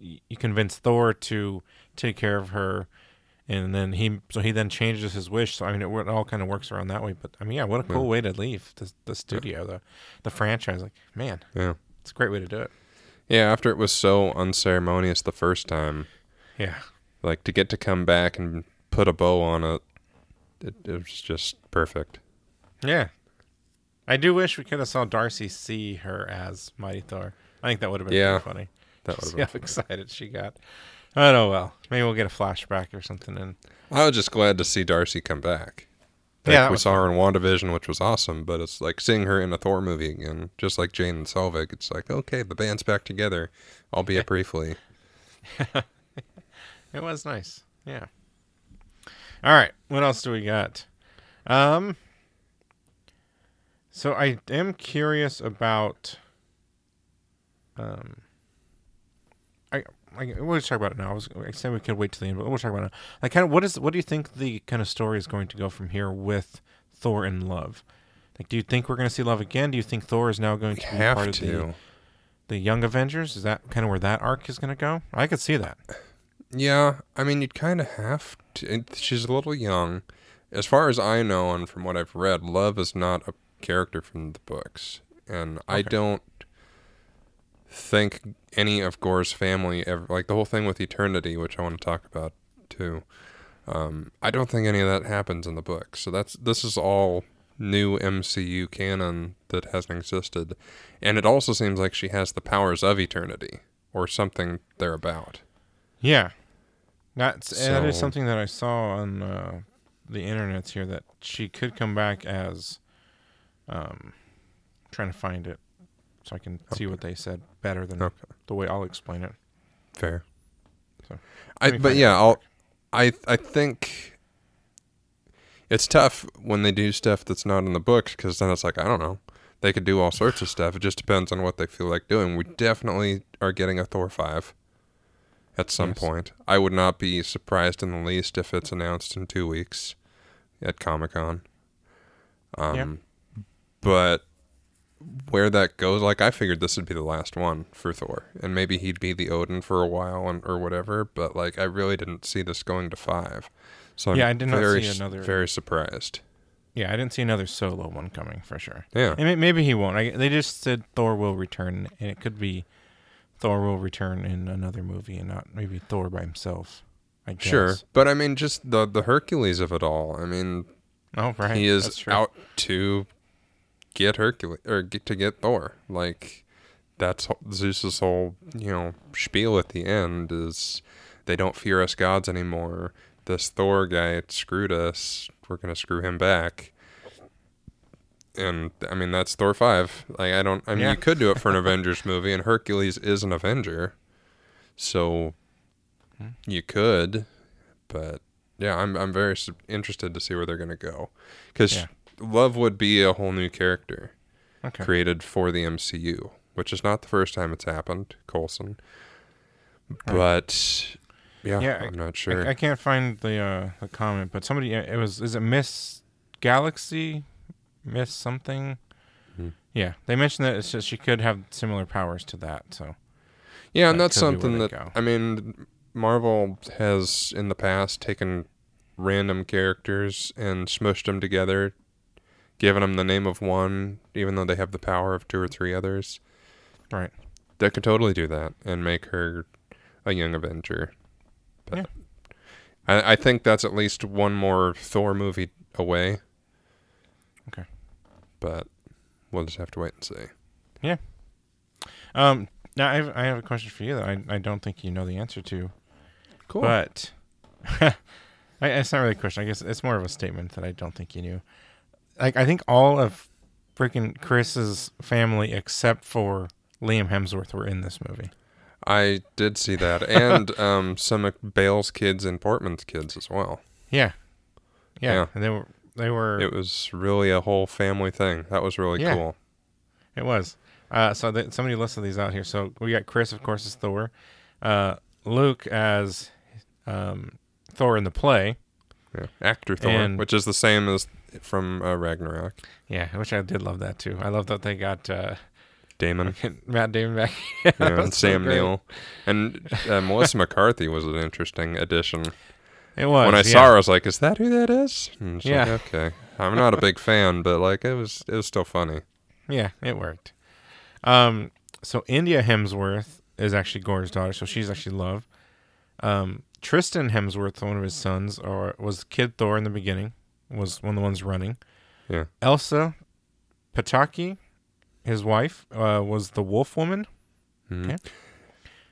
[0.00, 1.62] you convince Thor to
[1.96, 2.86] take care of her,
[3.48, 5.56] and then he so he then changes his wish.
[5.56, 7.14] So I mean, it, it all kind of works around that way.
[7.20, 8.08] But I mean, yeah, what a cool Yeah.
[8.08, 9.80] way to leave the the studio, the
[10.22, 10.82] the franchise.
[10.82, 11.74] Like, man, Yeah.
[12.02, 12.70] it's a great way to do it.
[13.28, 16.06] Yeah, after it was so unceremonious the first time,
[16.58, 16.76] Yeah,
[17.22, 19.82] like to get to come back and put a bow on it,
[20.60, 22.20] it, it was just perfect.
[22.82, 23.08] yeah.
[24.08, 27.34] I do wish we could have saw Darcy see her as Mighty Thor.
[27.60, 28.68] I think that would have been Yeah, pretty funny.
[29.06, 30.56] That would how excited she got.
[31.14, 31.50] I don't know.
[31.50, 33.38] Well, maybe we'll get a flashback or something.
[33.38, 33.54] And
[33.90, 35.86] I was just glad to see Darcy come back.
[36.44, 39.24] Yeah, Like, that we saw her in WandaVision, which was awesome, but it's like seeing
[39.24, 41.72] her in a Thor movie again, just like Jane and Selvig.
[41.72, 43.50] It's like, okay, the band's back together,
[43.92, 44.76] albeit briefly.
[45.58, 47.64] it was nice.
[47.84, 48.06] Yeah.
[49.42, 49.72] All right.
[49.88, 50.84] What else do we got?
[51.46, 51.96] Um.
[53.90, 56.18] So I am curious about.
[57.76, 58.18] Um.
[60.18, 61.10] I we'll just talk about it now.
[61.10, 62.92] I was I said we could wait till the end, but we'll talk about it.
[62.92, 62.98] Now.
[63.22, 65.48] Like, kind of, what is what do you think the kind of story is going
[65.48, 66.60] to go from here with
[66.94, 67.84] Thor and Love?
[68.38, 69.70] Like, do you think we're going to see Love again?
[69.70, 71.74] Do you think Thor is now going We to be have part of the
[72.48, 73.36] the Young Avengers?
[73.36, 75.02] Is that kind of where that arc is going to go?
[75.12, 75.78] I could see that.
[76.50, 78.84] Yeah, I mean, you'd kind of have to.
[78.94, 80.02] She's a little young.
[80.52, 84.00] As far as I know, and from what I've read, Love is not a character
[84.00, 85.00] from the books.
[85.28, 86.22] And I don't
[87.68, 88.20] think
[88.56, 91.84] any of Gorr's family ever, like the whole thing with Eternity, which I want to
[91.84, 92.32] talk about
[92.68, 93.02] too.
[93.66, 95.96] Um, I don't think any of that happens in the book.
[95.96, 97.24] So that's this is all
[97.58, 100.54] new MCU canon that hasn't existed.
[101.02, 103.60] And it also seems like she has the powers of eternity
[103.92, 105.40] or something thereabout.
[106.00, 106.30] Yeah,
[107.16, 109.60] that's that is something that I saw on uh,
[110.08, 112.78] the internet here that she could come back as.
[113.68, 114.12] Um,
[114.92, 115.58] trying to find it
[116.26, 118.16] so I can see what they said better than Okay.
[118.48, 119.32] the way I'll explain it.
[119.94, 120.24] Fair.
[121.08, 121.18] So,
[121.60, 122.42] I but yeah, I'll.
[122.92, 124.18] I I think
[125.70, 128.76] it's tough when they do stuff that's not in the books because then it's like
[128.78, 129.18] I don't know.
[129.60, 130.76] They could do all sorts of stuff.
[130.76, 132.36] It just depends on what they feel like doing.
[132.36, 134.52] We definitely are getting a Thor five
[135.56, 135.98] at some Yes.
[136.00, 136.32] point.
[136.46, 139.94] I would not be surprised in the least if it's announced in two weeks
[140.60, 141.42] at Comic Con.
[142.58, 143.00] Um,
[143.80, 144.24] but
[145.30, 148.54] where that goes, like I figured this would be the last one for Thor, and
[148.54, 151.04] maybe he'd be the Odin for a while and or whatever.
[151.04, 153.50] But like I really didn't see this going to five,
[153.94, 156.20] so I'm Yeah, I did not very see another- very surprised.
[156.74, 158.84] Yeah, I didn't see another solo one coming for sure.
[158.94, 159.96] Yeah, And maybe he won't.
[159.96, 162.66] I, they just said Thor will return, and it could be
[163.38, 166.82] Thor will return in another movie, and not maybe Thor by himself.
[167.26, 167.48] I guess.
[167.48, 170.16] sure, but I mean, just the the Hercules of it all.
[170.16, 170.64] I mean,
[171.16, 171.56] Oh right.
[171.56, 173.06] he is out to
[173.96, 175.74] get Hercules or get to get Thor.
[175.88, 176.44] Like
[176.98, 180.82] that's Zeus's whole you know spiel at the end is
[181.24, 182.92] they don't fear us gods anymore.
[183.24, 185.28] This Thor guy screwed us.
[185.48, 186.72] We're gonna screw him back.
[188.38, 190.04] And I mean that's Thor five.
[190.18, 190.62] Like I don't.
[190.66, 190.90] I mean Yeah.
[190.92, 193.94] you could do it for an Avengers movie, and Hercules is an Avenger,
[194.76, 195.34] so
[196.18, 196.28] Hmm.
[196.46, 197.26] you could.
[197.88, 198.20] But
[198.58, 199.36] yeah, I'm I'm very
[199.68, 201.08] interested to see where they're gonna go,
[201.52, 201.86] because Yeah.
[202.20, 204.12] Love would be a whole new character
[204.64, 204.82] Okay.
[204.84, 208.16] created for the MCU, which is not the first time it's happened.
[208.26, 208.78] Coulson,
[210.06, 210.96] but
[211.42, 212.46] yeah, Yeah, I'm not sure.
[212.46, 216.02] I, I can't find the uh, the comment, but somebody it was is it Miss
[216.40, 217.24] Galaxy,
[217.84, 218.78] Miss something.
[219.36, 219.50] Hmm.
[219.74, 222.74] Yeah, they mentioned that it's just she could have similar powers to that.
[222.74, 222.96] So
[223.72, 224.90] yeah, and that's could be where something that go.
[224.94, 228.46] I mean, Marvel has in the past taken
[228.96, 231.74] random characters and smushed them together,
[232.58, 235.48] given them the name of one, even though they have the power of two or
[235.48, 236.20] three others.
[236.92, 237.10] right,
[237.58, 239.46] They could totally do that and make her
[240.04, 240.92] a young Avenger.
[241.66, 241.84] But Yeah.
[242.88, 246.18] I, I think that's at least one more Thor movie away.
[247.48, 247.64] Okay.
[248.40, 248.66] But
[249.32, 250.26] we'll just have to wait and see.
[250.82, 250.96] Yeah.
[252.14, 254.84] Um, now I have, I have a question for you that I I don't think
[254.84, 255.70] you know the answer to,
[256.48, 256.62] Cool.
[256.62, 257.10] but
[257.80, 257.94] I,
[258.62, 259.42] it's not really a question.
[259.42, 261.40] I guess it's more of a statement that I don't think you knew.
[262.18, 263.28] Like I think all of
[263.76, 266.48] freaking Chris's family except for
[266.82, 268.30] Liam Hemsworth were in this movie.
[268.86, 270.02] I did see that.
[270.08, 273.60] And um, some of Bale's kids and Portman's kids as well.
[273.90, 274.12] Yeah.
[275.00, 275.12] Yeah.
[275.12, 275.26] Yeah.
[275.34, 278.44] And they were they were It was really a whole family thing.
[278.50, 279.14] That was really Yeah.
[279.14, 279.36] cool.
[280.14, 280.56] it was.
[280.90, 282.44] Uh so th- somebody listed these out here.
[282.44, 284.10] So we got Chris of course as Thor.
[284.62, 286.30] Uh Luke as
[286.86, 287.38] um
[287.72, 288.56] Thor in the play.
[289.18, 289.26] Yeah.
[289.42, 291.06] Actor Thor, And- which is the same as
[291.42, 292.54] from uh, Ragnarok.
[292.88, 294.18] Yeah, which I did love that too.
[294.20, 295.34] I love that they got uh
[295.98, 296.34] Damon.
[296.66, 297.32] Matt Damon back.
[297.64, 298.54] Yeah, and so Sam great.
[298.56, 298.82] Neill.
[299.26, 302.24] And uh, Melissa McCarthy was an interesting addition.
[302.96, 303.26] It was.
[303.26, 303.42] when I yeah.
[303.44, 305.64] saw her, I was like, "Is that who that is?" And Yeah.
[305.64, 306.16] like, okay.
[306.38, 309.00] I'm not a big fan, but like it was, it was still funny.
[309.48, 310.32] Yeah, it worked.
[311.04, 311.50] Um,
[311.82, 315.26] so India Hemsworth is actually Gorr's daughter, so she's actually love.
[316.00, 320.12] Um, Tristan Hemsworth, one of his sons, or was Kid Thor in the beginning,
[320.50, 321.56] was one of the ones running.
[322.08, 322.24] Yeah.
[322.40, 322.94] Elsa
[323.74, 324.38] Pataky,
[325.04, 327.06] his wife, uh, was the Wolf Woman.
[327.70, 327.84] Mhm.
[327.86, 327.96] Okay.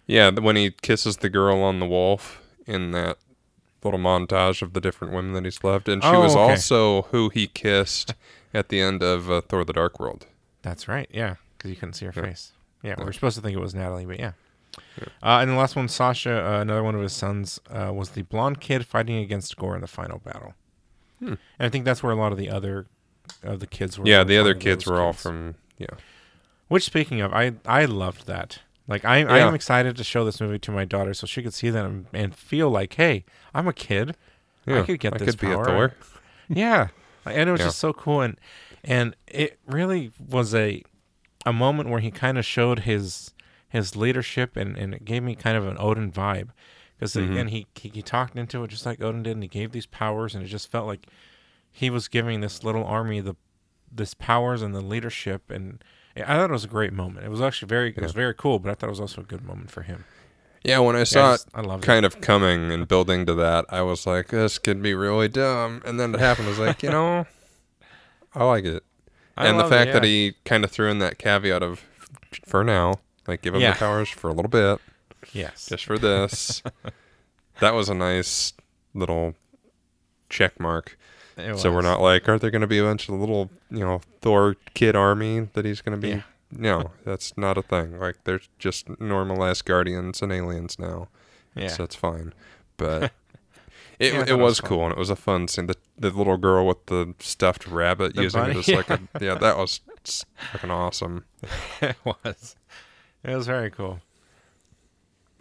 [0.07, 3.17] Yeah, when he kisses the girl on the wolf in that
[3.83, 6.51] little montage of the different women that he's loved, and she Oh, was okay.
[6.51, 8.15] also who he kissed
[8.53, 10.27] at the end of uh, Thor: The Dark World.
[10.63, 11.09] That's right.
[11.13, 12.23] Yeah, because you couldn't see her Yeah.
[12.23, 12.53] face.
[12.83, 14.33] Yeah, we are supposed to think it was Natalie, but yeah.
[14.99, 15.05] Yeah.
[15.23, 18.23] Uh, and the last one, Sasha, uh, another one of his sons, uh, was the
[18.23, 20.55] blonde kid fighting against Gorr in the final battle.
[21.19, 21.35] Hmm.
[21.59, 22.87] And I think that's where a lot of the other
[23.43, 24.07] of the kids were.
[24.07, 25.87] Yeah, the other kids were all from yeah.
[26.69, 28.61] Which, speaking of, I I loved that.
[28.89, 31.55] Like I I am excited to show this movie to my daughter so she could
[31.55, 34.17] see that and, and feel like, hey, I'm a kid.
[34.67, 35.65] Yeah, I could get I this could be a power.
[35.65, 35.95] Thor.
[36.49, 36.89] Yeah,
[37.25, 37.67] and it was Yeah.
[37.69, 38.39] just so cool, and
[38.83, 40.83] and it really was a
[41.47, 43.33] a moment where he kind of showed his
[43.69, 46.49] his leadership, and and it gave me kind of an Odin vibe,
[46.99, 47.31] because Mhm.
[47.33, 49.87] again he, he he talked into it just like Odin did, and he gave these
[49.87, 51.07] powers, and it just felt like
[51.71, 53.35] he was giving this little army the
[53.91, 55.83] this powers and the leadership, and
[56.17, 57.27] I thought it was a great moment.
[57.27, 59.25] It was actually very it was very cool, but I thought it was also a
[59.25, 60.05] good moment for him.
[60.65, 61.87] Yeah, when I Yeah, saw I, it I loved it.
[61.87, 65.83] kind of coming and building to that, I was like, this could be really dumb.
[65.85, 66.47] And then it happened.
[66.47, 67.27] I was like, you know,
[68.35, 68.83] I like it.
[69.37, 71.83] I and the love it, fact that he kind of threw in that caveat of
[72.47, 73.73] for now, like give him Yeah.
[73.73, 74.81] the powers for a little bit,
[75.33, 76.63] yes, just for this.
[77.61, 78.53] that was a nice
[78.95, 79.35] little
[80.29, 80.99] check mark.
[81.57, 84.01] So we're not like, are there going to be a bunch of little, you know,
[84.21, 86.15] Thor kid army that he's going to be?
[86.15, 86.23] Yeah.
[86.57, 87.99] No, that's not a thing.
[87.99, 91.09] Like, there's just normal ass guardians and aliens now.
[91.57, 92.33] Yeah, So it's fine.
[92.77, 93.05] But
[93.99, 95.67] it, Yeah, it it was was cool and it was a fun scene.
[95.67, 99.01] The, the little girl with the stuffed rabbit The using bunny, it as like a,
[99.21, 99.81] yeah, that was
[100.53, 101.25] fucking awesome.
[101.81, 102.55] it was.
[103.25, 104.01] It was very cool.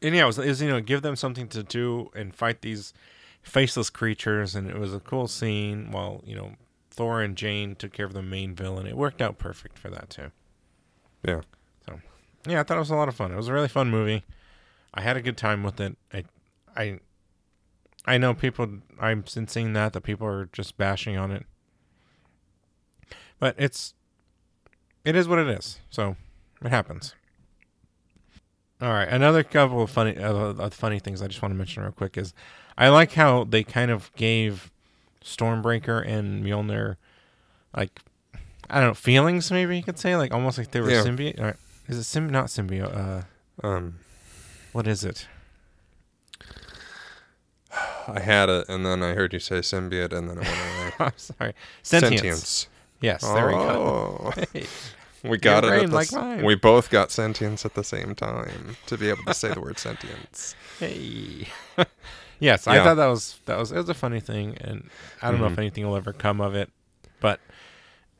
[0.04, 2.62] And yeah, it was, it was you know give them something to do and fight
[2.62, 2.93] these
[3.41, 5.91] faceless creatures, and it was a cool scene.
[5.91, 6.54] While you know
[6.91, 10.10] Thor and Jane took care of the main villain, it worked out perfect for that
[10.10, 10.32] too.
[11.26, 11.41] Yeah.
[11.88, 11.99] So
[12.45, 13.32] yeah, I thought it was a lot of fun.
[13.32, 14.24] It was a really fun movie.
[14.93, 15.95] I had a good time with it.
[16.14, 16.26] I
[16.76, 16.99] I
[18.06, 18.68] I know people.
[18.99, 21.45] I'm been seeing that that people are just bashing on it,
[23.39, 23.93] but it's
[25.06, 25.80] it is what it is.
[25.89, 26.18] So
[26.62, 27.16] it happens.
[28.84, 31.94] All right, another couple of funny uh, funny things I just want to mention real
[31.94, 32.34] quick is
[32.78, 34.70] I like how they kind of gave
[35.24, 36.98] Stormbreaker and Mjolnir
[37.74, 37.98] like
[38.70, 41.02] I don't know feelings maybe you could say like almost like they were Yeah.
[41.04, 41.56] symbiote.
[41.88, 42.94] Is it symb not symbiote?
[43.64, 44.00] Uh, Um,
[44.74, 45.28] what is it?
[48.08, 50.92] I had it and then I heard you say symbiote and then it went away.
[51.00, 51.54] I'm sorry,
[51.84, 52.68] sentience.
[53.00, 54.34] Yes, there we go.
[55.24, 55.67] We got it.
[55.67, 59.09] brain At the, like s- we both got sentience at the same time to be
[59.09, 60.55] able to say the word sentience.
[60.80, 61.47] hey.
[62.39, 64.89] yes, I thought that was that was it was a funny thing, and
[65.21, 65.59] I don't know if Mhm.
[65.59, 66.69] anything will ever come of it,
[67.19, 67.39] but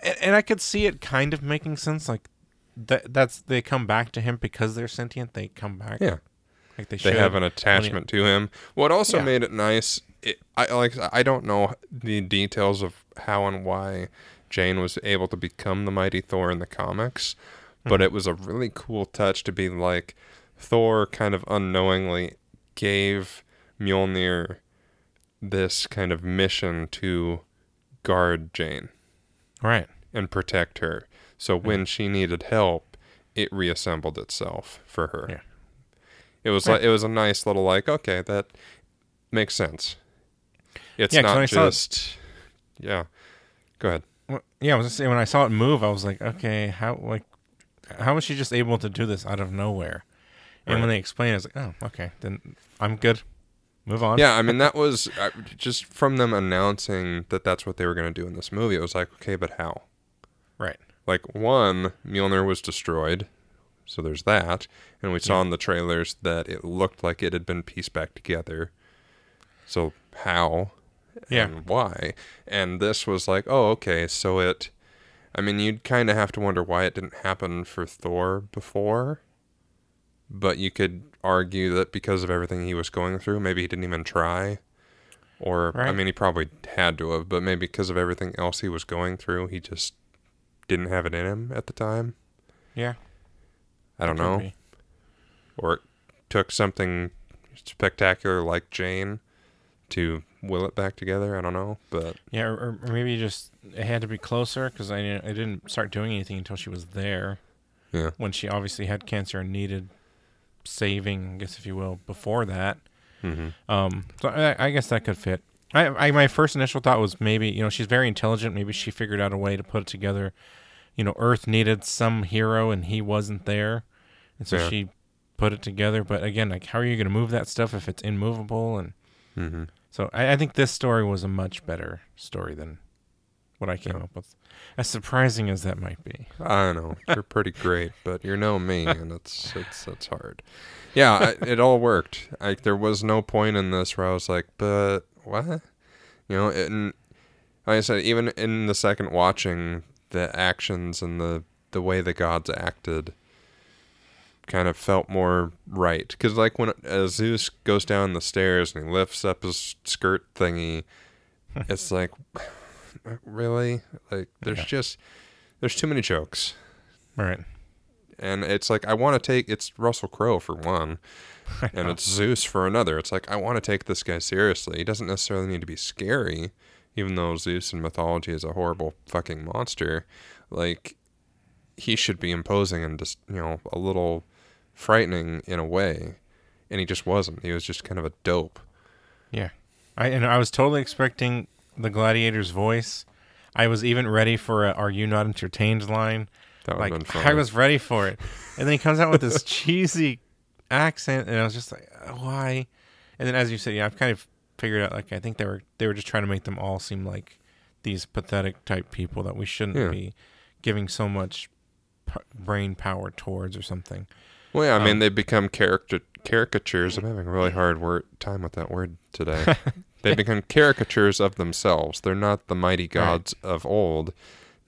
[0.02, 2.08] and, and I could see it kind of making sense.
[2.08, 2.30] Like
[2.78, 5.34] that that's they come back to him because they're sentient.
[5.34, 5.98] They come back.
[6.00, 6.18] Yeah.
[6.78, 8.50] like they They have an attachment to him.
[8.76, 9.24] What also Yeah.
[9.26, 10.94] made it nice, it, I like.
[11.12, 14.08] I don't know the details of how and why
[14.54, 17.36] Jane was able to become the mighty Thor in the comics,
[17.84, 18.04] but Mm-hmm.
[18.04, 20.16] it was a really cool touch to be like
[20.56, 22.36] Thor kind of unknowingly
[22.76, 23.44] gave
[23.80, 24.58] Mjolnir
[25.42, 27.40] this kind of mission to
[28.04, 28.90] guard Jane
[29.64, 29.88] right.
[30.14, 31.08] and protect her.
[31.40, 32.96] So when she needed help,
[33.34, 35.26] it reassembled itself for her.
[35.30, 35.40] Yeah.
[36.44, 36.74] It was Right.
[36.76, 38.46] like it was a nice little like okay that
[39.32, 39.96] makes sense.
[40.96, 42.18] It's Yeah, 'cause when I not just
[42.80, 43.06] yeah.
[43.80, 44.04] Go ahead.
[44.62, 47.00] Yeah, I was just saying when I saw it move, I was like, okay, how
[47.02, 47.24] like
[48.00, 50.06] how was she just able to do this out of nowhere?
[50.66, 53.22] And when they explained, it, I was like, oh, okay, then I'm good.
[53.86, 54.18] Move on.
[54.18, 57.94] Yeah, I mean that was uh, just from them announcing that that's what they were
[57.94, 58.76] going to do in this movie.
[58.76, 59.82] It was like okay, but how?
[60.58, 60.78] Right.
[61.06, 63.28] Like one, Mjolnir was destroyed,
[63.86, 64.68] so there's that,
[65.02, 65.42] and we saw Yeah.
[65.42, 68.72] in the trailers that it looked like it had been pieced back together.
[69.66, 69.92] So
[70.24, 70.72] how?
[71.30, 71.46] Yeah.
[71.46, 72.14] And why?
[72.48, 74.70] And this was like, oh, okay, so it.
[75.36, 79.22] I mean, you'd kind of have to wonder why it didn't happen for Thor before,
[80.30, 83.86] but you could argue that because of everything he was going through, maybe he didn't
[83.86, 84.60] even try.
[85.40, 88.70] Or, I mean, he probably had to have, but maybe because of everything else he
[88.70, 89.96] was going through, he just
[90.68, 92.16] didn't have it in him at the time.
[92.76, 92.94] Yeah.
[94.00, 94.38] I don't know.
[94.38, 94.54] be.
[95.58, 95.82] Or it
[96.30, 97.12] took something
[97.56, 99.20] spectacular like Jane
[99.90, 101.38] to will it back together.
[101.38, 104.92] I don't know, but Yeah, or, or maybe just it had to be closer because
[104.92, 107.40] I I didn't start doing anything until she was there.
[107.92, 108.12] Yeah.
[108.18, 109.90] When she obviously had cancer and needed
[110.66, 112.78] saving, I guess if you will, before that.
[113.22, 115.42] hmm Um, so I, I guess that could fit.
[115.74, 118.54] I, I my first initial thought was maybe you know she's very intelligent.
[118.56, 120.34] Maybe she figured out a way to put it together.
[120.96, 123.84] You know, Earth needed some hero and he wasn't there,
[124.38, 124.70] and so Yeah.
[124.70, 124.90] she
[125.38, 126.04] put it together.
[126.04, 128.78] But again, like how are you going to move that stuff if it's immovable?
[128.78, 128.94] And
[129.36, 129.64] hmm
[129.94, 132.80] so I, I think this story was a much better story than
[133.60, 134.04] what I came Yeah.
[134.04, 134.36] up with.
[134.78, 136.28] As surprising as that might be.
[136.40, 140.42] I don't know you're pretty great, but you know me, and it's it's it's hard.
[140.94, 142.30] Yeah, I, it all worked.
[142.42, 145.62] Like there was no point in this where I was like, but what?
[146.28, 146.94] You know, and
[147.66, 152.14] like I said, even in the second watching, the actions and the the way the
[152.14, 153.14] gods acted
[154.48, 156.08] kind of felt more right.
[156.08, 160.26] Because like when uh, Zeus goes down the stairs and he lifts up his skirt
[160.36, 160.84] thingy,
[161.70, 162.12] it's like,
[163.26, 163.82] really?
[164.12, 164.66] Like there's Yeah.
[164.66, 164.98] just
[165.60, 166.56] there's too many jokes.
[167.16, 167.40] right?
[168.20, 171.00] And it's like I want to take it's Russell Crowe for one,
[171.74, 172.98] and it's Zeus for another.
[172.98, 174.78] It's like I want to take this guy seriously.
[174.78, 176.52] He doesn't necessarily need to be scary,
[176.96, 180.06] even though Zeus in mythology is a horrible fucking monster.
[180.50, 180.96] Like
[181.76, 184.24] he should be imposing and just you know a little
[184.74, 186.16] frightening in a way,
[186.70, 187.42] and he just wasn't.
[187.42, 188.60] He was just kind of a dope.
[189.32, 189.50] Yeah,
[189.98, 191.48] I and I was totally expecting
[191.78, 193.06] the gladiator's voice.
[193.56, 196.30] I was even ready for a "Are you not entertained?" line.
[196.66, 197.28] That would have been Like.
[197.28, 198.20] I was ready for it,
[198.58, 200.20] and then he comes out with this cheesy
[200.72, 202.68] accent, and I was just like, "Uh, "Why?"
[203.20, 204.26] And then, as you said, yeah, I've kind of
[204.58, 204.92] figured out.
[204.94, 207.38] Like, I think they were they were just trying to make them all seem like
[207.84, 209.90] these pathetic type people that we shouldn't Yeah.
[209.90, 210.14] be
[210.62, 211.50] giving so much
[212.06, 214.08] p- brain power towards, or something.
[214.54, 216.98] Well, yeah, I mean, Um, they become character caricatures.
[216.98, 219.56] I'm having a really hard word time with that word today.
[220.04, 222.02] They've become caricatures of themselves.
[222.02, 224.14] They're not the mighty gods of old.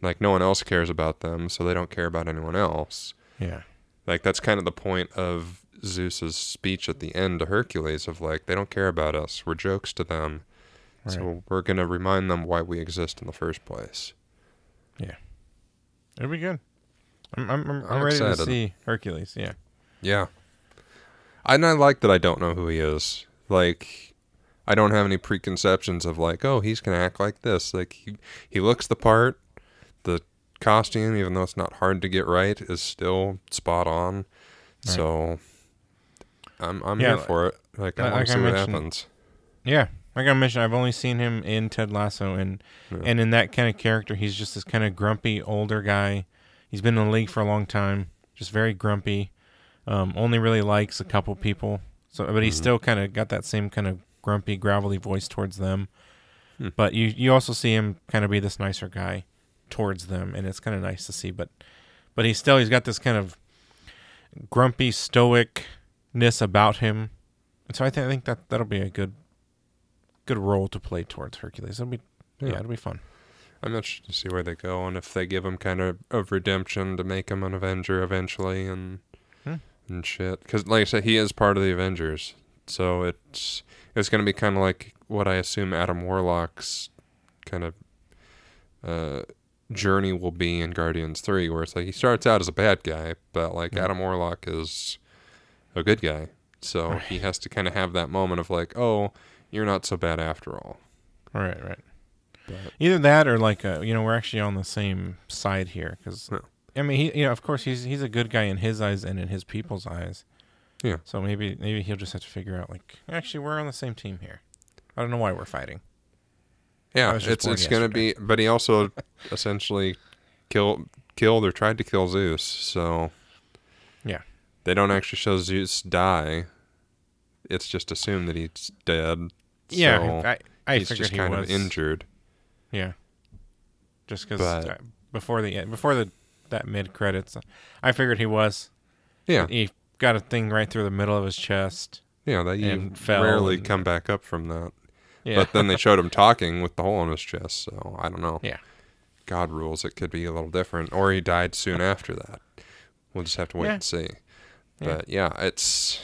[0.01, 3.13] Like no one else cares about them, so they don't care about anyone else.
[3.39, 3.61] Yeah,
[4.07, 8.21] Like that's kind of the point of Zeus's speech at the end to Hercules of
[8.21, 9.45] like they don't care about us.
[9.45, 10.43] We're jokes to them.
[11.07, 14.13] So we're going to remind them why we exist in the first place.
[14.97, 15.15] Yeah.
[16.17, 16.59] It'll be good.
[17.35, 19.35] I'm I'm, I'm, I'm I'm ready to see Hercules.
[19.37, 19.53] Yeah,
[20.05, 20.27] Yeah.
[21.45, 23.25] And I like that I don't know who he is.
[23.49, 24.13] Like,
[24.67, 27.73] I don't have any preconceptions of like, oh, he's gonna act like this.
[27.73, 28.17] Like he
[28.49, 29.39] he looks the part.
[30.03, 30.21] The
[30.59, 34.25] costume, even though it's not hard to get right, is still spot on.
[34.81, 35.39] So
[36.59, 37.55] I'm I'm Yeah, here for it.
[37.77, 39.05] Like I want to see what happens.
[39.63, 39.87] yeah.
[40.15, 42.99] Like I mentioned, I've only seen him in Ted Lasso, and Yeah.
[43.03, 46.25] and in that kind of character, he's just this kind of grumpy older guy.
[46.69, 49.31] He's been in the league for a long time, just very grumpy.
[49.87, 51.81] Um, only really likes a couple people.
[52.09, 52.57] So, but he's Mhm.
[52.57, 55.89] still kind of got that same kind of grumpy, gravelly voice towards them.
[56.57, 56.69] Hmm.
[56.75, 59.25] But you you also see him kind of be this nicer guy
[59.69, 61.29] towards them, and it's kind of nice to see.
[61.31, 61.49] But
[62.15, 63.37] but he's still he's got this kind of
[64.49, 67.09] grumpy stoicness about him,
[67.67, 69.13] and so I think I think that that'll be a good
[70.25, 71.79] good role to play towards Hercules.
[71.79, 71.99] It'll be
[72.39, 72.55] yeah, Yeah.
[72.59, 72.99] it'll be fun.
[73.63, 76.31] I'm interested to see where they go and if they give him kind of of
[76.31, 78.99] redemption to make him an Avenger eventually and.
[79.87, 80.41] And shit.
[80.41, 82.33] Because like I said, he is part of the Avengers,
[82.67, 83.63] so it's
[83.95, 86.89] it's gonna be kind of like what I assume Adam Warlock's
[87.45, 87.73] kind of
[88.83, 89.23] uh,
[89.71, 92.83] journey will be in Guardians Three, where it's like he starts out as a bad
[92.83, 93.85] guy, but like Yeah.
[93.85, 94.97] Adam Warlock is
[95.75, 96.29] a good guy,
[96.61, 97.01] so Right.
[97.03, 99.11] he has to kind of have that moment of like, oh,
[99.51, 100.77] you're not so bad after all.
[101.33, 101.79] Right, right.
[102.47, 105.97] But Either that or like uh, you know we're actually on the same side here
[106.03, 106.29] because.
[106.75, 109.03] I mean he you know of course he's he's a good guy in his eyes
[109.03, 110.25] and in his people's eyes.
[110.83, 110.97] Yeah.
[111.05, 113.95] So maybe maybe he'll just have to figure out like actually we're on the same
[113.95, 114.41] team here.
[114.97, 115.81] I don't know why we're fighting.
[116.93, 118.91] Yeah, it's it's gonna be, but he also
[119.31, 119.95] essentially
[120.49, 122.43] killed killed or tried to kill Zeus.
[122.43, 123.11] So
[124.03, 124.21] Yeah.
[124.63, 126.45] they don't actually show Zeus die.
[127.49, 129.31] It's just assumed that he's dead.
[129.69, 132.05] Yeah, so I I he's just he kind was of injured.
[132.71, 132.93] Yeah.
[134.07, 134.67] Just because
[135.11, 136.09] before the before the
[136.49, 137.37] that mid credits,
[137.83, 138.69] I figured he was.
[139.27, 142.01] Yeah, He got a thing right through the middle of his chest.
[142.25, 144.71] yeah, that you rarely and- come back up from that.
[145.23, 145.37] Yeah.
[145.37, 147.63] But then they showed him talking with the hole in his chest.
[147.63, 148.39] So I don't know.
[148.43, 148.57] Yeah.
[149.25, 149.83] God rules.
[149.83, 152.41] It could be a little different, or he died soon after that.
[153.13, 153.73] We'll just have to wait Yeah.
[153.73, 154.07] and see.
[154.79, 155.99] But yeah, it's.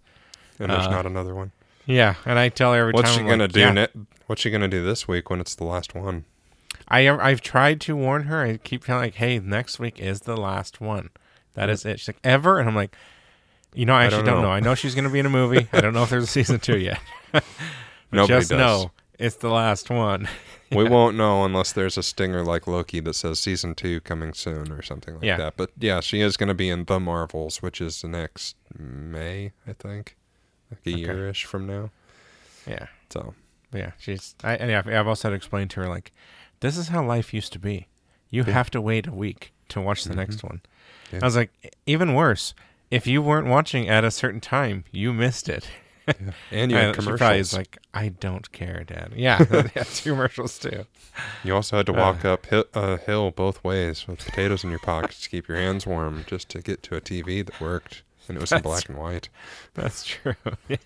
[0.60, 1.52] and there's uh, not another one.
[1.88, 3.18] Yeah, and I tell her every What's time.
[3.18, 3.60] she I'm gonna like, do?
[3.60, 3.72] yeah.
[3.72, 3.88] Ne-
[4.28, 6.26] what's she gonna do this week when it's the last one?
[6.88, 8.42] I I've tried to warn her.
[8.44, 11.10] I keep telling like, "Hey, next week is the last one.
[11.54, 12.96] That is it." She's like, "Ever?" And I'm like,
[13.74, 14.42] "You know, I I actually don't know.
[14.44, 14.52] know.
[14.52, 15.68] I know she's going to be in a movie.
[15.74, 17.00] I don't know if there's a season two yet.
[18.12, 18.58] Nobody just does.
[18.58, 20.28] know it's the last one.
[20.72, 24.72] We won't know unless there's a stinger like Loki that says season two coming soon
[24.72, 25.38] or something like Yeah.
[25.38, 25.58] that.
[25.58, 29.52] But yeah, she is going to be in The Marvels, which is the next May,
[29.68, 30.16] I think,
[30.72, 31.00] like a Okay.
[31.00, 31.92] year-ish from now.
[32.68, 33.34] Yeah, So
[33.74, 33.92] But yeah.
[33.98, 34.36] She's.
[34.44, 36.12] I, and yeah, I've also had to explain to her like,
[36.62, 37.88] this is how life used to be.
[38.30, 38.54] You Yeah.
[38.54, 40.18] have to wait a week to watch the Mhm.
[40.18, 40.62] next one.
[41.12, 41.20] Yeah.
[41.22, 41.52] I was like,
[41.88, 42.54] even worse.
[42.92, 45.68] If you weren't watching at a certain time, you missed it.
[46.52, 47.54] and you had she commercials.
[47.54, 49.14] like, I don't care, Dad.
[49.16, 49.44] Yeah,
[49.76, 50.86] yeah, two commercials too.
[51.44, 54.70] you also had to uh, walk up hi- a hill both ways with potatoes in
[54.70, 58.04] your pockets to keep your hands warm, just to get to a TV that worked,
[58.28, 59.30] and it was in That's black and white,
[59.74, 60.36] That's true.
[60.70, 60.80] and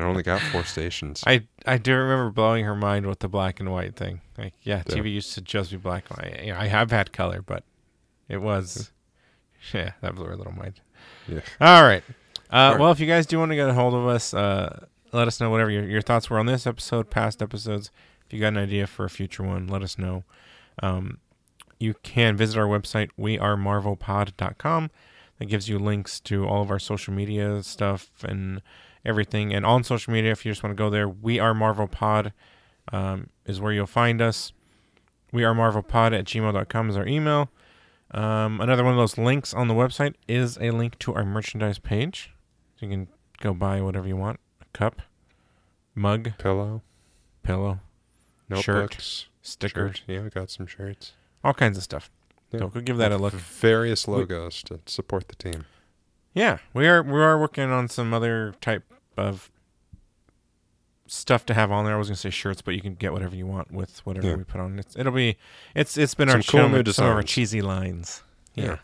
[0.00, 1.22] only got four stations.
[1.26, 4.20] I I do remember blowing her mind with the black and white thing.
[4.36, 4.94] Like, yeah, Yeah.
[4.94, 6.44] TV used to just be black and white.
[6.44, 7.64] You know, I have had color, but
[8.28, 8.92] it was,
[9.72, 10.80] yeah, that blew her little mind.
[11.26, 11.40] Yeah.
[11.60, 12.02] All right.
[12.50, 12.80] Uh, All right.
[12.80, 15.40] Well, if you guys do want to get a hold of us, uh, let us
[15.40, 17.90] know whatever your, your thoughts were on this episode, past episodes.
[18.26, 20.24] If you got an idea for a future one, let us know.
[20.82, 21.18] Um,
[21.80, 24.90] you can visit our website, wearemarvelpod.com.
[25.38, 28.60] That gives you links to all of our social media stuff and
[29.04, 29.54] everything.
[29.54, 32.32] And on social media, if you just want to go there, we are Marvel Pod
[32.92, 34.52] um, is where you'll find us.
[35.32, 37.50] We are Marvel Pod at gmail.com is our email.
[38.10, 41.78] Um, another one of those links on the website is a link to our merchandise
[41.78, 42.30] page.
[42.80, 43.08] So you can
[43.40, 45.02] go buy whatever you want a cup,
[45.94, 46.82] mug, Pillow,
[47.42, 47.80] pillow,
[48.48, 50.02] notebooks, sticker, shirts.
[50.06, 51.12] Yeah, we got some shirts.
[51.44, 52.10] all kinds of stuff.
[52.52, 53.34] So go give that a look.
[53.34, 55.66] Various logos to support the team.
[56.34, 58.84] Yeah, we are we are working on some other type
[59.16, 59.50] of
[61.06, 61.94] stuff to have on there.
[61.94, 64.34] I was gonna say shirts, but you can get whatever you want with whatever Yeah.
[64.36, 64.78] we put on.
[64.78, 65.36] It's it'll be
[65.74, 68.22] it's it's been Some our cool new some of our cheesy lines.
[68.54, 68.64] Yeah.
[68.64, 68.76] Yeah.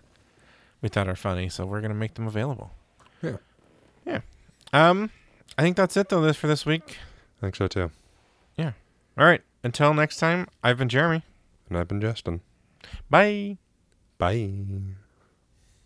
[0.82, 2.72] we thought are funny, so we're gonna make them available.
[3.22, 3.36] Yeah.
[4.06, 4.20] yeah.
[4.72, 5.10] Um,
[5.56, 6.20] I think that's it though.
[6.20, 6.98] This for this week.
[7.38, 7.90] I think so too.
[8.56, 8.72] Yeah.
[9.16, 9.42] All right.
[9.62, 11.22] Until next time, I've been Jeremy.
[11.68, 12.40] And I've been Justin.
[13.10, 13.56] Bye.
[14.18, 15.03] Bye.